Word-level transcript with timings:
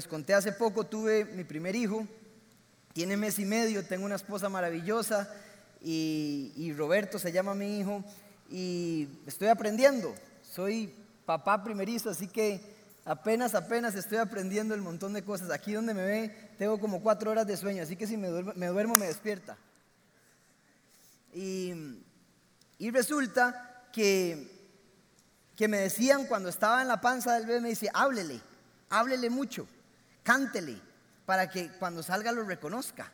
les 0.00 0.08
conté 0.08 0.32
hace 0.32 0.52
poco, 0.52 0.86
tuve 0.86 1.26
mi 1.26 1.44
primer 1.44 1.76
hijo, 1.76 2.06
tiene 2.94 3.18
mes 3.18 3.38
y 3.38 3.44
medio, 3.44 3.84
tengo 3.84 4.06
una 4.06 4.14
esposa 4.14 4.48
maravillosa 4.48 5.30
y, 5.82 6.72
Roberto 6.74 7.18
se 7.18 7.32
llama 7.32 7.54
mi 7.54 7.80
hijo 7.80 8.02
y 8.48 9.06
estoy 9.26 9.48
aprendiendo. 9.48 10.14
Soy 10.42 10.94
papá 11.26 11.62
primerizo, 11.62 12.08
así 12.08 12.28
que 12.28 12.62
apenas, 13.04 13.54
apenas 13.54 13.94
estoy 13.94 14.16
aprendiendo 14.16 14.74
el 14.74 14.80
montón 14.80 15.12
de 15.12 15.22
cosas. 15.22 15.50
Aquí 15.50 15.74
donde 15.74 15.92
me 15.92 16.02
ve, 16.02 16.34
tengo 16.56 16.80
como 16.80 17.02
cuatro 17.02 17.30
horas 17.30 17.46
de 17.46 17.58
sueño, 17.58 17.82
así 17.82 17.94
que 17.94 18.06
si 18.06 18.16
me 18.16 18.28
duermo, 18.28 18.96
me, 18.96 19.06
despierta. 19.06 19.58
Y, 21.34 21.74
y 22.78 22.90
resulta 22.90 23.84
que, 23.92 24.50
que 25.56 25.68
me 25.68 25.76
decían 25.76 26.24
cuando 26.24 26.48
estaba 26.48 26.80
en 26.80 26.88
la 26.88 27.02
panza 27.02 27.34
del 27.34 27.44
bebé, 27.44 27.60
me 27.60 27.68
dice, 27.68 27.90
háblele, 27.92 28.40
háblele 28.88 29.28
mucho, 29.28 29.68
cántele, 30.22 30.80
para 31.26 31.48
que 31.48 31.70
cuando 31.78 32.02
salga 32.02 32.32
lo 32.32 32.44
reconozca. 32.44 33.12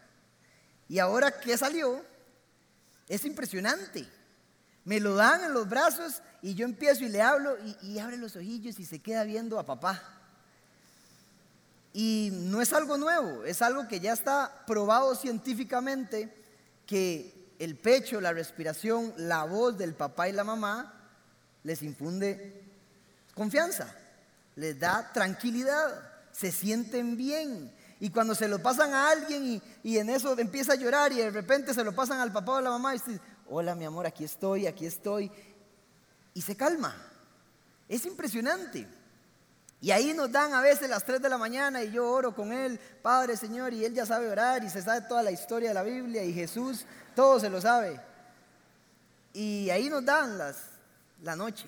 Y 0.89 0.99
ahora 0.99 1.41
que 1.41 1.59
salió, 1.59 2.05
es 3.09 3.25
impresionante. 3.25 4.09
Me 4.85 5.01
lo 5.01 5.17
dan 5.17 5.45
en 5.45 5.53
los 5.53 5.69
brazos 5.69 6.23
y 6.43 6.55
yo 6.55 6.65
empiezo 6.65 7.05
y 7.05 7.09
le 7.09 7.21
hablo 7.21 7.57
y, 7.83 7.99
abre 7.99 8.17
los 8.17 8.37
ojillos 8.37 8.79
y 8.79 8.87
se 8.87 9.01
queda 9.01 9.25
viendo 9.25 9.59
a 9.59 9.67
papá. 9.67 10.03
Y 11.93 12.31
no 12.33 12.61
es 12.63 12.73
algo 12.73 12.97
nuevo, 12.97 13.45
es 13.45 13.63
algo 13.63 13.89
que 13.89 14.01
ya 14.01 14.13
está 14.13 14.65
probado 14.67 15.15
científicamente 15.15 16.33
que 16.87 17.55
el 17.59 17.77
pecho, 17.77 18.21
la 18.21 18.33
respiración, 18.33 19.13
la 19.17 19.45
voz 19.45 19.77
del 19.77 19.95
papá 19.95 20.29
y 20.29 20.33
la 20.33 20.45
mamá 20.45 21.11
les 21.65 21.83
infunde 21.83 22.63
confianza, 23.35 23.93
les 24.55 24.79
da 24.79 25.11
tranquilidad, 25.13 26.16
se 26.37 26.53
sienten 26.53 27.17
bien. 27.17 27.73
Y 27.99 28.11
cuando 28.11 28.35
se 28.35 28.47
lo 28.47 28.59
pasan 28.63 28.93
a 28.93 29.09
alguien 29.09 29.63
y, 29.83 29.97
en 29.97 30.11
eso 30.11 30.39
empieza 30.39 30.75
a 30.75 30.77
llorar 30.77 31.13
y 31.13 31.17
de 31.17 31.31
repente 31.31 31.73
se 31.73 31.83
lo 31.83 31.95
pasan 31.95 32.21
al 32.21 32.33
papá 32.33 32.53
o 32.53 32.57
a 32.57 32.63
la 32.63 32.71
mamá 32.71 32.95
y 32.95 32.99
dice, 32.99 33.21
hola 33.49 33.75
mi 33.75 33.87
amor, 33.87 34.07
aquí 34.07 34.25
estoy, 34.25 34.67
aquí 34.67 34.85
estoy, 34.85 35.31
y 36.35 36.43
se 36.43 36.55
calma. 36.55 36.95
Es 37.89 38.05
impresionante. 38.05 38.87
Y 39.81 39.91
ahí 39.91 40.13
nos 40.13 40.31
dan 40.31 40.53
a 40.53 40.61
veces 40.61 40.91
las 40.91 41.05
3 41.05 41.23
de 41.23 41.29
la 41.29 41.39
mañana 41.39 41.83
y 41.83 41.93
yo 41.93 42.07
oro 42.11 42.35
con 42.35 42.53
él, 42.53 42.79
Padre 43.03 43.37
Señor, 43.37 43.73
y 43.73 43.85
él 43.85 43.95
ya 43.95 44.05
sabe 44.05 44.29
orar 44.29 44.63
y 44.63 44.69
se 44.69 44.83
sabe 44.83 45.07
toda 45.07 45.23
la 45.23 45.31
historia 45.31 45.69
de 45.69 45.75
la 45.75 45.83
Biblia 45.83 46.23
y 46.23 46.35
Jesús, 46.35 46.85
todo 47.15 47.41
se 47.41 47.49
lo 47.49 47.61
sabe. 47.61 47.99
Y 49.33 49.71
ahí 49.71 49.89
nos 49.89 50.05
dan 50.05 50.37
las, 50.37 50.57
la 51.23 51.37
noche. 51.37 51.67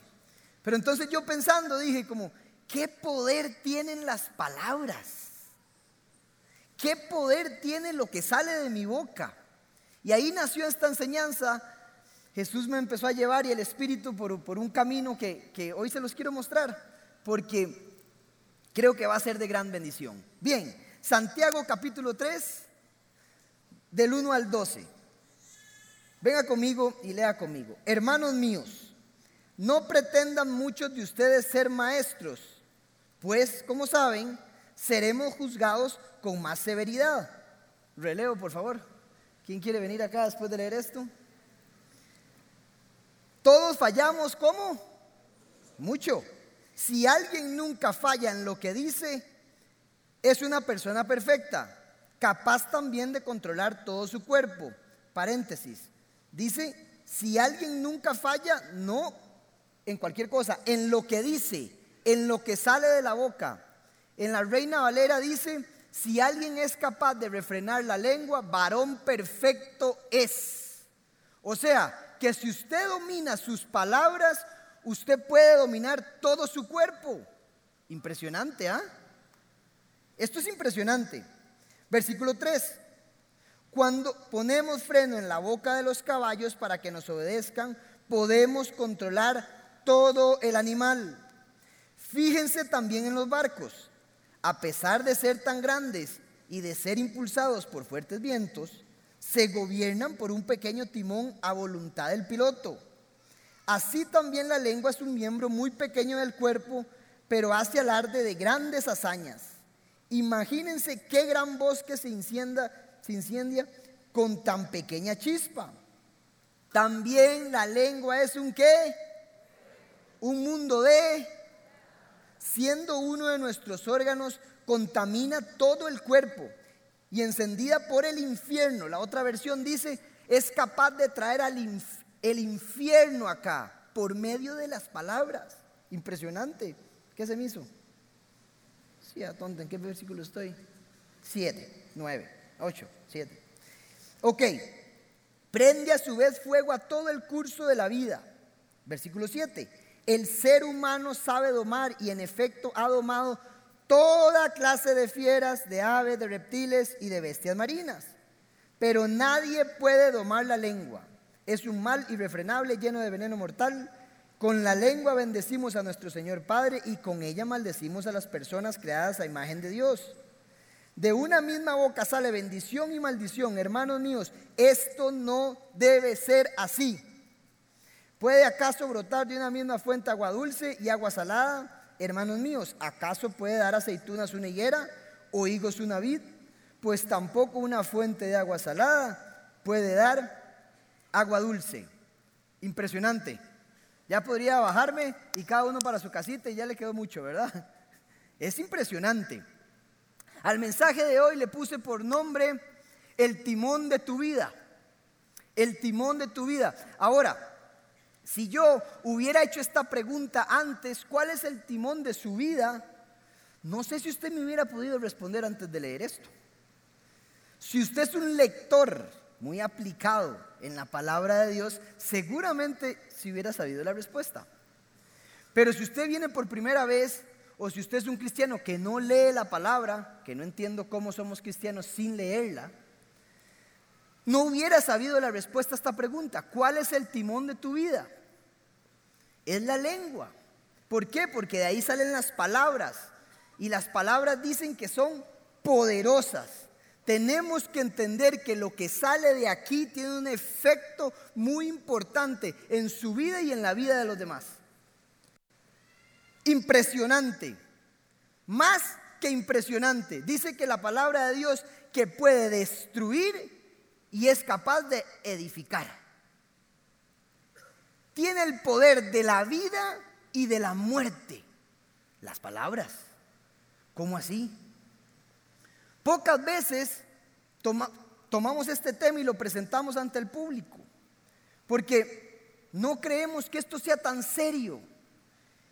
Pero 0.62 0.76
entonces 0.76 1.08
yo 1.08 1.24
pensando 1.24 1.78
dije 1.78 2.06
como, 2.06 2.30
¿qué 2.68 2.86
poder 2.86 3.62
tienen 3.62 4.06
las 4.06 4.28
palabras? 4.36 5.06
¿Qué 6.76 6.94
poder 6.94 7.60
tiene 7.60 7.92
lo 7.92 8.06
que 8.06 8.22
sale 8.22 8.52
de 8.52 8.70
mi 8.70 8.84
boca? 8.84 9.34
Y 10.04 10.12
ahí 10.12 10.30
nació 10.30 10.66
esta 10.66 10.86
enseñanza. 10.86 11.60
Jesús 12.34 12.68
me 12.68 12.78
empezó 12.78 13.08
a 13.08 13.12
llevar 13.12 13.46
y 13.46 13.50
el 13.50 13.58
Espíritu 13.58 14.14
por, 14.14 14.58
un 14.58 14.70
camino 14.70 15.18
que, 15.18 15.50
que 15.52 15.72
hoy 15.72 15.90
se 15.90 15.98
los 15.98 16.14
quiero 16.14 16.30
mostrar, 16.30 17.20
porque 17.24 17.98
creo 18.72 18.94
que 18.94 19.08
va 19.08 19.16
a 19.16 19.20
ser 19.20 19.38
de 19.38 19.48
gran 19.48 19.72
bendición. 19.72 20.22
Bien, 20.40 20.72
Santiago 21.00 21.64
capítulo 21.66 22.14
3, 22.14 22.62
del 23.90 24.12
1 24.12 24.32
al 24.32 24.50
12. 24.50 24.86
Venga 26.20 26.46
conmigo 26.46 27.00
y 27.02 27.12
lea 27.12 27.36
conmigo. 27.36 27.76
Hermanos 27.84 28.34
míos, 28.34 28.94
no 29.56 29.88
pretendan 29.88 30.50
muchos 30.50 30.94
de 30.94 31.02
ustedes 31.02 31.46
ser 31.46 31.70
maestros, 31.70 32.57
pues, 33.20 33.64
como 33.66 33.86
saben, 33.86 34.38
seremos 34.74 35.34
juzgados 35.34 35.98
con 36.22 36.40
más 36.40 36.58
severidad. 36.58 37.30
Releo, 37.96 38.36
por 38.36 38.50
favor. 38.50 38.80
¿Quién 39.44 39.60
quiere 39.60 39.80
venir 39.80 40.02
acá 40.02 40.24
después 40.24 40.50
de 40.50 40.58
leer 40.58 40.74
esto? 40.74 41.06
Todos 43.42 43.78
fallamos, 43.78 44.36
¿cómo? 44.36 44.80
Mucho. 45.78 46.22
Si 46.74 47.06
alguien 47.06 47.56
nunca 47.56 47.92
falla 47.92 48.30
en 48.30 48.44
lo 48.44 48.60
que 48.60 48.74
dice, 48.74 49.24
es 50.22 50.42
una 50.42 50.60
persona 50.60 51.04
perfecta, 51.04 51.76
capaz 52.18 52.70
también 52.70 53.12
de 53.12 53.22
controlar 53.22 53.84
todo 53.84 54.06
su 54.06 54.24
cuerpo. 54.24 54.72
Paréntesis. 55.12 55.80
Dice, 56.30 57.00
si 57.04 57.38
alguien 57.38 57.82
nunca 57.82 58.14
falla, 58.14 58.60
no 58.74 59.14
en 59.86 59.96
cualquier 59.96 60.28
cosa, 60.28 60.60
en 60.66 60.90
lo 60.90 61.06
que 61.06 61.22
dice, 61.22 61.77
en 62.08 62.26
lo 62.26 62.42
que 62.42 62.56
sale 62.56 62.86
de 62.86 63.02
la 63.02 63.12
boca. 63.12 63.62
En 64.16 64.32
la 64.32 64.42
Reina 64.42 64.80
Valera 64.80 65.20
dice, 65.20 65.62
si 65.90 66.20
alguien 66.20 66.56
es 66.56 66.74
capaz 66.74 67.14
de 67.16 67.28
refrenar 67.28 67.84
la 67.84 67.98
lengua, 67.98 68.40
varón 68.40 68.96
perfecto 69.04 69.98
es. 70.10 70.86
O 71.42 71.54
sea, 71.54 72.16
que 72.18 72.32
si 72.32 72.48
usted 72.48 72.88
domina 72.88 73.36
sus 73.36 73.60
palabras, 73.60 74.46
usted 74.84 75.22
puede 75.26 75.58
dominar 75.58 76.18
todo 76.22 76.46
su 76.46 76.66
cuerpo. 76.66 77.20
Impresionante, 77.90 78.70
¿ah? 78.70 78.80
Esto 80.16 80.38
es 80.38 80.46
impresionante. 80.46 81.22
Versículo 81.90 82.32
3. 82.32 82.72
Cuando 83.70 84.14
ponemos 84.30 84.82
freno 84.82 85.18
en 85.18 85.28
la 85.28 85.40
boca 85.40 85.76
de 85.76 85.82
los 85.82 86.02
caballos 86.02 86.56
para 86.56 86.80
que 86.80 86.90
nos 86.90 87.10
obedezcan, 87.10 87.76
podemos 88.08 88.72
controlar 88.72 89.82
todo 89.84 90.40
el 90.40 90.56
animal. 90.56 91.27
Fíjense 92.08 92.64
también 92.64 93.06
en 93.06 93.14
los 93.14 93.28
barcos 93.28 93.88
a 94.42 94.60
pesar 94.60 95.04
de 95.04 95.14
ser 95.14 95.42
tan 95.42 95.60
grandes 95.60 96.20
y 96.48 96.60
de 96.60 96.74
ser 96.74 96.98
impulsados 96.98 97.66
por 97.66 97.84
fuertes 97.84 98.20
vientos, 98.20 98.84
se 99.18 99.48
gobiernan 99.48 100.14
por 100.14 100.30
un 100.30 100.42
pequeño 100.42 100.86
timón 100.86 101.36
a 101.42 101.52
voluntad 101.52 102.10
del 102.10 102.26
piloto. 102.26 102.78
Así 103.66 104.04
también 104.06 104.48
la 104.48 104.58
lengua 104.58 104.90
es 104.90 105.02
un 105.02 105.12
miembro 105.12 105.48
muy 105.48 105.70
pequeño 105.70 106.18
del 106.18 106.34
cuerpo, 106.34 106.86
pero 107.26 107.52
hace 107.52 107.80
alarde 107.80 108.22
de 108.22 108.34
grandes 108.34 108.88
hazañas. 108.88 109.42
Imagínense 110.08 111.02
qué 111.02 111.26
gran 111.26 111.58
bosque 111.58 111.96
se 111.96 112.08
incendia, 112.08 112.72
se 113.02 113.12
incendia 113.12 113.68
con 114.12 114.42
tan 114.42 114.70
pequeña 114.70 115.16
chispa. 115.16 115.70
También 116.72 117.52
la 117.52 117.66
lengua 117.66 118.22
es 118.22 118.36
un 118.36 118.54
qué? 118.54 118.94
Un 120.20 120.42
mundo 120.42 120.80
de 120.80 121.26
siendo 122.38 122.98
uno 122.98 123.28
de 123.28 123.38
nuestros 123.38 123.88
órganos, 123.88 124.40
contamina 124.66 125.40
todo 125.40 125.88
el 125.88 126.00
cuerpo 126.02 126.48
y 127.10 127.22
encendida 127.22 127.88
por 127.88 128.04
el 128.04 128.18
infierno, 128.18 128.88
la 128.88 128.98
otra 128.98 129.22
versión 129.22 129.64
dice, 129.64 129.98
es 130.28 130.50
capaz 130.50 130.90
de 130.92 131.08
traer 131.08 131.40
al 131.40 131.56
el 132.20 132.38
infierno 132.38 133.28
acá 133.28 133.72
por 133.94 134.14
medio 134.14 134.54
de 134.54 134.68
las 134.68 134.84
palabras. 134.84 135.56
Impresionante. 135.90 136.76
¿Qué 137.14 137.26
se 137.26 137.36
me 137.36 137.44
hizo? 137.44 137.66
Sí, 139.00 139.22
tonta, 139.38 139.62
¿en 139.62 139.68
qué 139.68 139.78
versículo 139.78 140.22
estoy? 140.22 140.54
Siete, 141.22 141.86
nueve, 141.94 142.28
ocho, 142.60 142.86
siete. 143.08 143.40
Ok, 144.20 144.42
prende 145.50 145.92
a 145.92 145.98
su 145.98 146.16
vez 146.16 146.40
fuego 146.40 146.72
a 146.72 146.78
todo 146.78 147.08
el 147.08 147.22
curso 147.22 147.66
de 147.66 147.74
la 147.74 147.88
vida. 147.88 148.22
Versículo 148.84 149.26
7 149.26 149.87
el 150.08 150.26
ser 150.26 150.64
humano 150.64 151.12
sabe 151.12 151.52
domar 151.52 151.94
y 152.00 152.08
en 152.08 152.20
efecto 152.20 152.72
ha 152.74 152.88
domado 152.88 153.38
toda 153.86 154.54
clase 154.54 154.94
de 154.94 155.06
fieras, 155.06 155.68
de 155.68 155.82
aves, 155.82 156.18
de 156.18 156.26
reptiles 156.26 156.96
y 156.98 157.10
de 157.10 157.20
bestias 157.20 157.54
marinas. 157.54 158.06
Pero 158.78 159.06
nadie 159.06 159.66
puede 159.66 160.10
domar 160.10 160.46
la 160.46 160.56
lengua. 160.56 161.02
Es 161.44 161.66
un 161.66 161.82
mal 161.82 162.06
irrefrenable 162.08 162.78
lleno 162.78 163.00
de 163.00 163.10
veneno 163.10 163.36
mortal. 163.36 163.90
Con 164.38 164.64
la 164.64 164.74
lengua 164.74 165.12
bendecimos 165.12 165.76
a 165.76 165.82
nuestro 165.82 166.08
Señor 166.08 166.40
Padre 166.40 166.80
y 166.86 166.96
con 166.96 167.22
ella 167.22 167.44
maldecimos 167.44 168.06
a 168.06 168.12
las 168.12 168.26
personas 168.26 168.78
creadas 168.78 169.20
a 169.20 169.26
imagen 169.26 169.60
de 169.60 169.68
Dios. 169.68 170.16
De 170.96 171.12
una 171.12 171.42
misma 171.42 171.74
boca 171.74 172.06
sale 172.06 172.30
bendición 172.30 172.94
y 172.94 172.98
maldición. 172.98 173.58
Hermanos 173.58 174.00
míos, 174.00 174.32
esto 174.56 175.12
no 175.12 175.58
debe 175.74 176.16
ser 176.16 176.48
así. 176.56 176.98
¿Puede 178.18 178.44
acaso 178.44 178.88
brotar 178.88 179.26
de 179.28 179.36
una 179.36 179.50
misma 179.50 179.78
fuente 179.78 180.10
agua 180.10 180.32
dulce 180.32 180.76
y 180.80 180.88
agua 180.88 181.10
salada? 181.10 181.94
Hermanos 182.00 182.38
míos, 182.38 182.74
¿acaso 182.80 183.30
puede 183.30 183.56
dar 183.56 183.76
aceitunas 183.76 184.34
una 184.34 184.48
higuera 184.48 184.88
o 185.30 185.46
higos 185.46 185.78
una 185.78 186.00
vid? 186.00 186.20
Pues 186.80 187.06
tampoco 187.06 187.60
una 187.60 187.84
fuente 187.84 188.26
de 188.26 188.36
agua 188.36 188.58
salada 188.58 189.52
puede 189.62 189.94
dar 189.94 190.66
agua 191.12 191.38
dulce. 191.38 191.88
Impresionante. 192.60 193.38
Ya 194.08 194.22
podría 194.22 194.58
bajarme 194.60 195.14
y 195.36 195.44
cada 195.44 195.64
uno 195.64 195.78
para 195.78 196.00
su 196.00 196.10
casita 196.10 196.50
y 196.50 196.56
ya 196.56 196.66
le 196.66 196.74
quedó 196.74 196.92
mucho, 196.92 197.22
¿verdad? 197.22 197.52
Es 198.40 198.58
impresionante. 198.60 199.44
Al 200.44 200.60
mensaje 200.60 201.04
de 201.04 201.18
hoy 201.18 201.34
le 201.34 201.48
puse 201.48 201.80
por 201.80 202.04
nombre 202.04 202.60
el 203.16 203.42
timón 203.42 203.88
de 203.88 203.98
tu 203.98 204.18
vida. 204.18 204.52
El 205.56 205.80
timón 205.80 206.20
de 206.20 206.28
tu 206.28 206.46
vida. 206.46 206.72
Ahora, 206.98 207.57
si 208.28 208.46
yo 208.46 208.82
hubiera 209.04 209.42
hecho 209.42 209.58
esta 209.58 209.84
pregunta 209.84 210.46
antes, 210.50 211.06
¿cuál 211.06 211.30
es 211.30 211.44
el 211.44 211.62
timón 211.62 212.02
de 212.02 212.12
su 212.12 212.36
vida? 212.36 212.84
No 213.62 213.82
sé 213.82 213.98
si 213.98 214.10
usted 214.10 214.30
me 214.30 214.44
hubiera 214.44 214.66
podido 214.66 214.98
responder 214.98 215.46
antes 215.46 215.72
de 215.72 215.80
leer 215.80 216.02
esto. 216.02 216.28
Si 217.58 217.80
usted 217.80 218.02
es 218.02 218.14
un 218.14 218.36
lector 218.36 219.08
muy 219.40 219.60
aplicado 219.60 220.38
en 220.60 220.76
la 220.76 220.84
palabra 220.84 221.46
de 221.46 221.54
Dios, 221.54 221.80
seguramente 221.96 223.00
si 223.08 223.32
hubiera 223.32 223.50
sabido 223.50 223.82
la 223.82 223.94
respuesta. 223.94 224.46
Pero 225.54 225.72
si 225.72 225.84
usted 225.84 226.06
viene 226.06 226.28
por 226.28 226.50
primera 226.50 226.84
vez 226.84 227.24
o 227.56 227.70
si 227.70 227.80
usted 227.80 227.96
es 227.96 228.06
un 228.06 228.18
cristiano 228.18 228.62
que 228.62 228.76
no 228.76 229.00
lee 229.00 229.32
la 229.32 229.48
palabra, 229.48 230.20
que 230.26 230.34
no 230.34 230.42
entiendo 230.42 230.90
cómo 230.90 231.12
somos 231.12 231.40
cristianos 231.40 231.86
sin 231.86 232.18
leerla, 232.18 232.70
no 234.26 234.42
hubiera 234.42 234.82
sabido 234.82 235.18
la 235.18 235.30
respuesta 235.30 235.74
a 235.74 235.76
esta 235.76 235.96
pregunta. 235.96 236.42
¿Cuál 236.42 236.76
es 236.76 236.92
el 236.92 237.08
timón 237.08 237.46
de 237.46 237.54
tu 237.54 237.72
vida? 237.72 238.06
Es 239.54 239.62
la 239.62 239.76
lengua. 239.76 240.30
¿Por 240.88 241.08
qué? 241.08 241.28
Porque 241.28 241.58
de 241.58 241.66
ahí 241.66 241.82
salen 241.82 242.12
las 242.12 242.32
palabras. 242.32 242.96
Y 243.58 243.68
las 243.68 243.88
palabras 243.88 244.42
dicen 244.42 244.76
que 244.76 244.88
son 244.88 245.24
poderosas 245.62 246.68
tenemos 247.08 247.68
que 247.68 247.80
entender 247.80 248.42
que 248.42 248.54
lo 248.54 248.76
que 248.76 248.90
sale 248.90 249.32
de 249.32 249.48
aquí 249.48 249.86
tiene 249.86 250.18
un 250.18 250.26
efecto 250.26 251.10
muy 251.34 251.66
importante 251.66 252.54
en 252.68 252.90
su 252.90 253.14
vida 253.14 253.40
y 253.40 253.50
en 253.50 253.62
la 253.62 253.72
vida 253.72 253.98
de 253.98 254.04
los 254.04 254.18
demás. 254.18 254.44
Impresionante, 256.44 257.56
más 258.46 258.82
que 259.22 259.30
impresionante. 259.30 260.20
Dice 260.20 260.54
que 260.54 260.66
la 260.66 260.82
palabra 260.82 261.28
de 261.28 261.36
Dios 261.36 261.64
que 261.94 262.06
puede 262.06 262.50
destruir 262.50 263.32
y 264.10 264.28
es 264.28 264.44
capaz 264.44 264.82
de 264.82 265.02
edificar. 265.24 265.97
Tiene 268.18 268.42
el 268.42 268.58
poder 268.62 269.12
de 269.12 269.22
la 269.22 269.44
vida 269.44 269.96
y 270.32 270.46
de 270.46 270.58
la 270.58 270.74
muerte. 270.74 271.44
Las 272.20 272.40
palabras. 272.40 272.92
¿Cómo 273.94 274.16
así? 274.16 274.50
Pocas 276.02 276.44
veces 276.44 277.04
tomamos 278.28 278.66
este 278.66 278.92
tema 278.92 279.20
y 279.20 279.22
lo 279.22 279.34
presentamos 279.34 279.96
ante 279.96 280.18
el 280.18 280.26
público, 280.26 280.78
porque 281.68 282.66
no 282.72 283.00
creemos 283.00 283.48
que 283.48 283.58
esto 283.58 283.78
sea 283.78 283.96
tan 283.96 284.24
serio. 284.24 284.80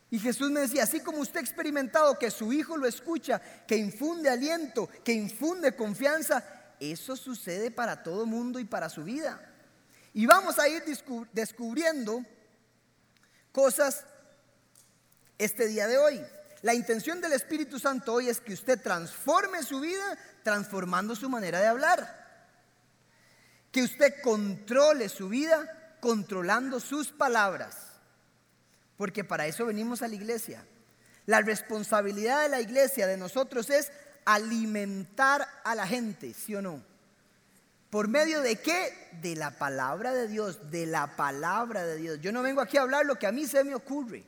Y 0.08 0.20
Jesús 0.20 0.49
me 0.49 0.60
decía, 0.60 0.84
así 0.84 1.00
como 1.00 1.19
usted 1.19 1.40
ha 1.40 1.42
experimentado 1.42 2.16
que 2.16 2.31
su 2.31 2.52
hijo 2.52 2.76
lo 2.76 2.87
escucha, 2.87 3.40
que 3.66 3.76
infunde 3.76 4.31
aliento, 4.31 4.88
que 5.02 5.12
infunde 5.12 5.75
confianza, 5.75 6.44
eso 6.78 7.16
sucede 7.16 7.72
para 7.72 8.04
todo 8.04 8.25
mundo 8.25 8.60
y 8.60 8.64
para 8.64 8.88
su 8.88 9.02
vida. 9.02 9.52
Y 10.14 10.26
vamos 10.26 10.60
a 10.60 10.69
ir 10.69 10.84
descubriendo 11.32 12.25
cosas 13.56 14.04
este 15.38 15.66
día 15.66 15.88
de 15.88 15.96
hoy. 15.96 16.22
La 16.60 16.74
intención 16.74 17.22
del 17.22 17.32
Espíritu 17.32 17.78
Santo 17.78 18.12
hoy 18.12 18.28
es 18.28 18.38
que 18.38 18.52
usted 18.52 18.78
transforme 18.82 19.62
su 19.62 19.80
vida 19.80 20.18
transformando 20.42 21.16
su 21.16 21.30
manera 21.30 21.58
de 21.58 21.66
hablar. 21.66 22.50
Que 23.72 23.82
usted 23.82 24.20
controle 24.22 25.08
su 25.08 25.30
vida 25.30 25.96
controlando 26.00 26.80
sus 26.80 27.08
palabras. 27.08 27.78
Porque 28.98 29.24
para 29.24 29.46
eso 29.46 29.64
venimos 29.64 30.02
a 30.02 30.08
la 30.08 30.16
iglesia. 30.16 30.62
La 31.24 31.40
responsabilidad 31.40 32.42
de 32.42 32.50
la 32.50 32.60
iglesia, 32.60 33.06
de 33.06 33.16
nosotros, 33.16 33.70
es 33.70 33.90
alimentar 34.26 35.48
a 35.64 35.74
la 35.74 35.86
gente, 35.86 36.34
¿sí 36.34 36.54
o 36.54 36.60
no? 36.60 36.84
¿Por 37.96 38.08
medio 38.08 38.43
de 38.43 38.56
qué? 38.56 39.08
De 39.22 39.34
la 39.37 39.52
palabra 39.52 40.12
de 40.12 40.28
Dios, 40.28 40.70
de 40.70 40.84
la 40.84 41.16
palabra 41.16 41.87
de 41.87 41.96
Dios. 41.96 42.20
Yo 42.20 42.31
no 42.31 42.43
vengo 42.43 42.60
aquí 42.60 42.76
a 42.76 42.82
hablar 42.82 43.06
lo 43.06 43.19
que 43.19 43.26
a 43.26 43.32
mí 43.32 43.46
se 43.46 43.64
me 43.64 43.75
ocurre. 43.75 44.22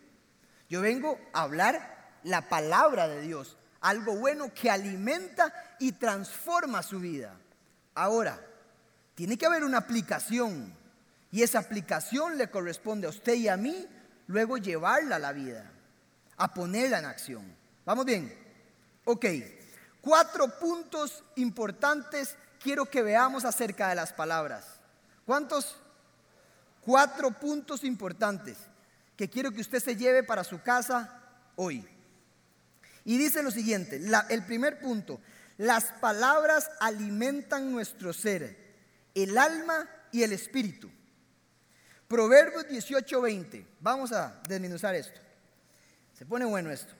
Yo 0.70 0.80
vengo 0.80 1.20
a 1.34 1.42
hablar 1.42 2.16
la 2.22 2.48
palabra 2.48 3.06
de 3.08 3.20
Dios, 3.20 3.58
algo 3.82 4.16
bueno 4.16 4.54
que 4.54 4.70
alimenta 4.70 5.52
y 5.78 5.92
transforma 5.92 6.82
su 6.82 6.98
vida. 6.98 7.38
Ahora, 7.94 8.40
tiene 9.14 9.36
que 9.36 9.44
haber 9.44 9.64
una 9.64 9.76
aplicación 9.76 10.74
y 11.30 11.42
esa 11.42 11.58
aplicación 11.58 12.38
le 12.38 12.48
corresponde 12.48 13.06
a 13.06 13.10
usted 13.10 13.34
y 13.34 13.48
a 13.48 13.58
mí 13.58 13.86
luego 14.28 14.56
llevarla 14.56 15.16
a 15.16 15.18
la 15.18 15.32
vida, 15.32 15.70
a 16.38 16.54
ponerla 16.54 17.00
en 17.00 17.04
acción. 17.04 17.54
¿Vamos 17.84 18.06
bien? 18.06 18.34
Ok, 19.04 19.26
cuatro 20.00 20.58
puntos 20.58 21.22
importantes 21.36 22.34
quiero 22.62 22.86
que 22.86 23.02
veamos 23.02 23.44
acerca 23.44 23.88
de 23.88 23.94
las 23.94 24.12
palabras. 24.12 24.64
¿Cuántos? 25.24 25.76
Cuatro 26.80 27.30
puntos 27.30 27.84
importantes 27.84 28.56
que 29.16 29.28
quiero 29.28 29.50
que 29.50 29.60
usted 29.60 29.80
se 29.80 29.96
lleve 29.96 30.22
para 30.22 30.44
su 30.44 30.62
casa 30.62 31.22
hoy. 31.56 31.86
Y 33.04 33.18
dice 33.18 33.42
lo 33.42 33.50
siguiente, 33.50 34.00
el 34.28 34.44
primer 34.44 34.78
punto, 34.78 35.20
las 35.56 35.84
palabras 36.00 36.70
alimentan 36.80 37.72
nuestro 37.72 38.12
ser, 38.12 38.56
el 39.14 39.36
alma 39.36 39.88
y 40.12 40.22
el 40.22 40.32
espíritu. 40.32 40.90
Proverbios 42.06 42.66
18:20, 42.68 43.66
vamos 43.80 44.12
a 44.12 44.40
desmenuzar 44.48 44.94
esto. 44.94 45.20
Se 46.16 46.24
pone 46.24 46.44
bueno 46.44 46.70
esto. 46.70 46.94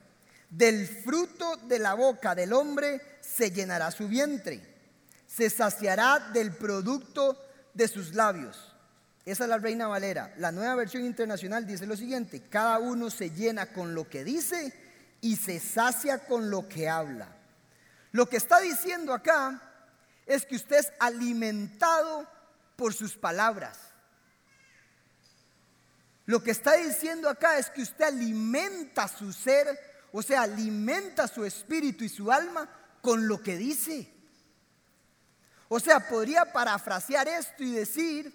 Del 0.49 0.87
fruto 0.87 1.57
de 1.57 1.79
la 1.79 1.93
boca 1.93 2.35
del 2.35 2.53
hombre 2.53 3.01
se 3.21 3.51
llenará 3.51 3.91
su 3.91 4.07
vientre, 4.07 4.61
se 5.29 5.49
saciará 5.49 6.31
del 6.33 6.51
producto 6.51 7.39
de 7.73 7.87
sus 7.87 8.15
labios. 8.15 8.73
Esa 9.25 9.43
es 9.43 9.49
la 9.49 9.59
Reina 9.59 9.87
Valera. 9.87 10.33
La 10.37 10.51
nueva 10.51 10.73
versión 10.73 11.05
internacional 11.05 11.67
dice 11.67 11.85
lo 11.85 11.95
siguiente, 11.95 12.49
cada 12.49 12.79
uno 12.79 13.11
se 13.11 13.29
llena 13.29 13.67
con 13.67 13.93
lo 13.93 14.09
que 14.09 14.23
dice 14.23 14.73
y 15.21 15.35
se 15.35 15.59
sacia 15.59 16.25
con 16.25 16.49
lo 16.49 16.67
que 16.67 16.89
habla. 16.89 17.27
Lo 18.11 18.27
que 18.27 18.37
está 18.37 18.59
diciendo 18.59 19.13
acá 19.13 19.61
es 20.25 20.47
que 20.47 20.55
usted 20.55 20.77
es 20.77 20.91
alimentado 20.99 22.27
por 22.75 22.95
sus 22.95 23.15
palabras. 23.15 23.77
Lo 26.25 26.41
que 26.41 26.51
está 26.51 26.73
diciendo 26.73 27.29
acá 27.29 27.59
es 27.59 27.69
que 27.69 27.83
usted 27.83 28.05
alimenta 28.05 29.07
su 29.07 29.31
ser, 29.31 29.79
o 30.11 30.23
sea, 30.23 30.41
alimenta 30.41 31.27
su 31.27 31.45
espíritu 31.45 32.03
y 32.03 32.09
su 32.09 32.31
alma 32.31 32.67
con 33.01 33.27
lo 33.27 33.43
que 33.43 33.57
dice. 33.57 34.18
O 35.69 35.79
sea, 35.79 35.99
podría 36.09 36.51
parafrasear 36.51 37.27
esto 37.27 37.63
y 37.63 37.71
decir, 37.71 38.33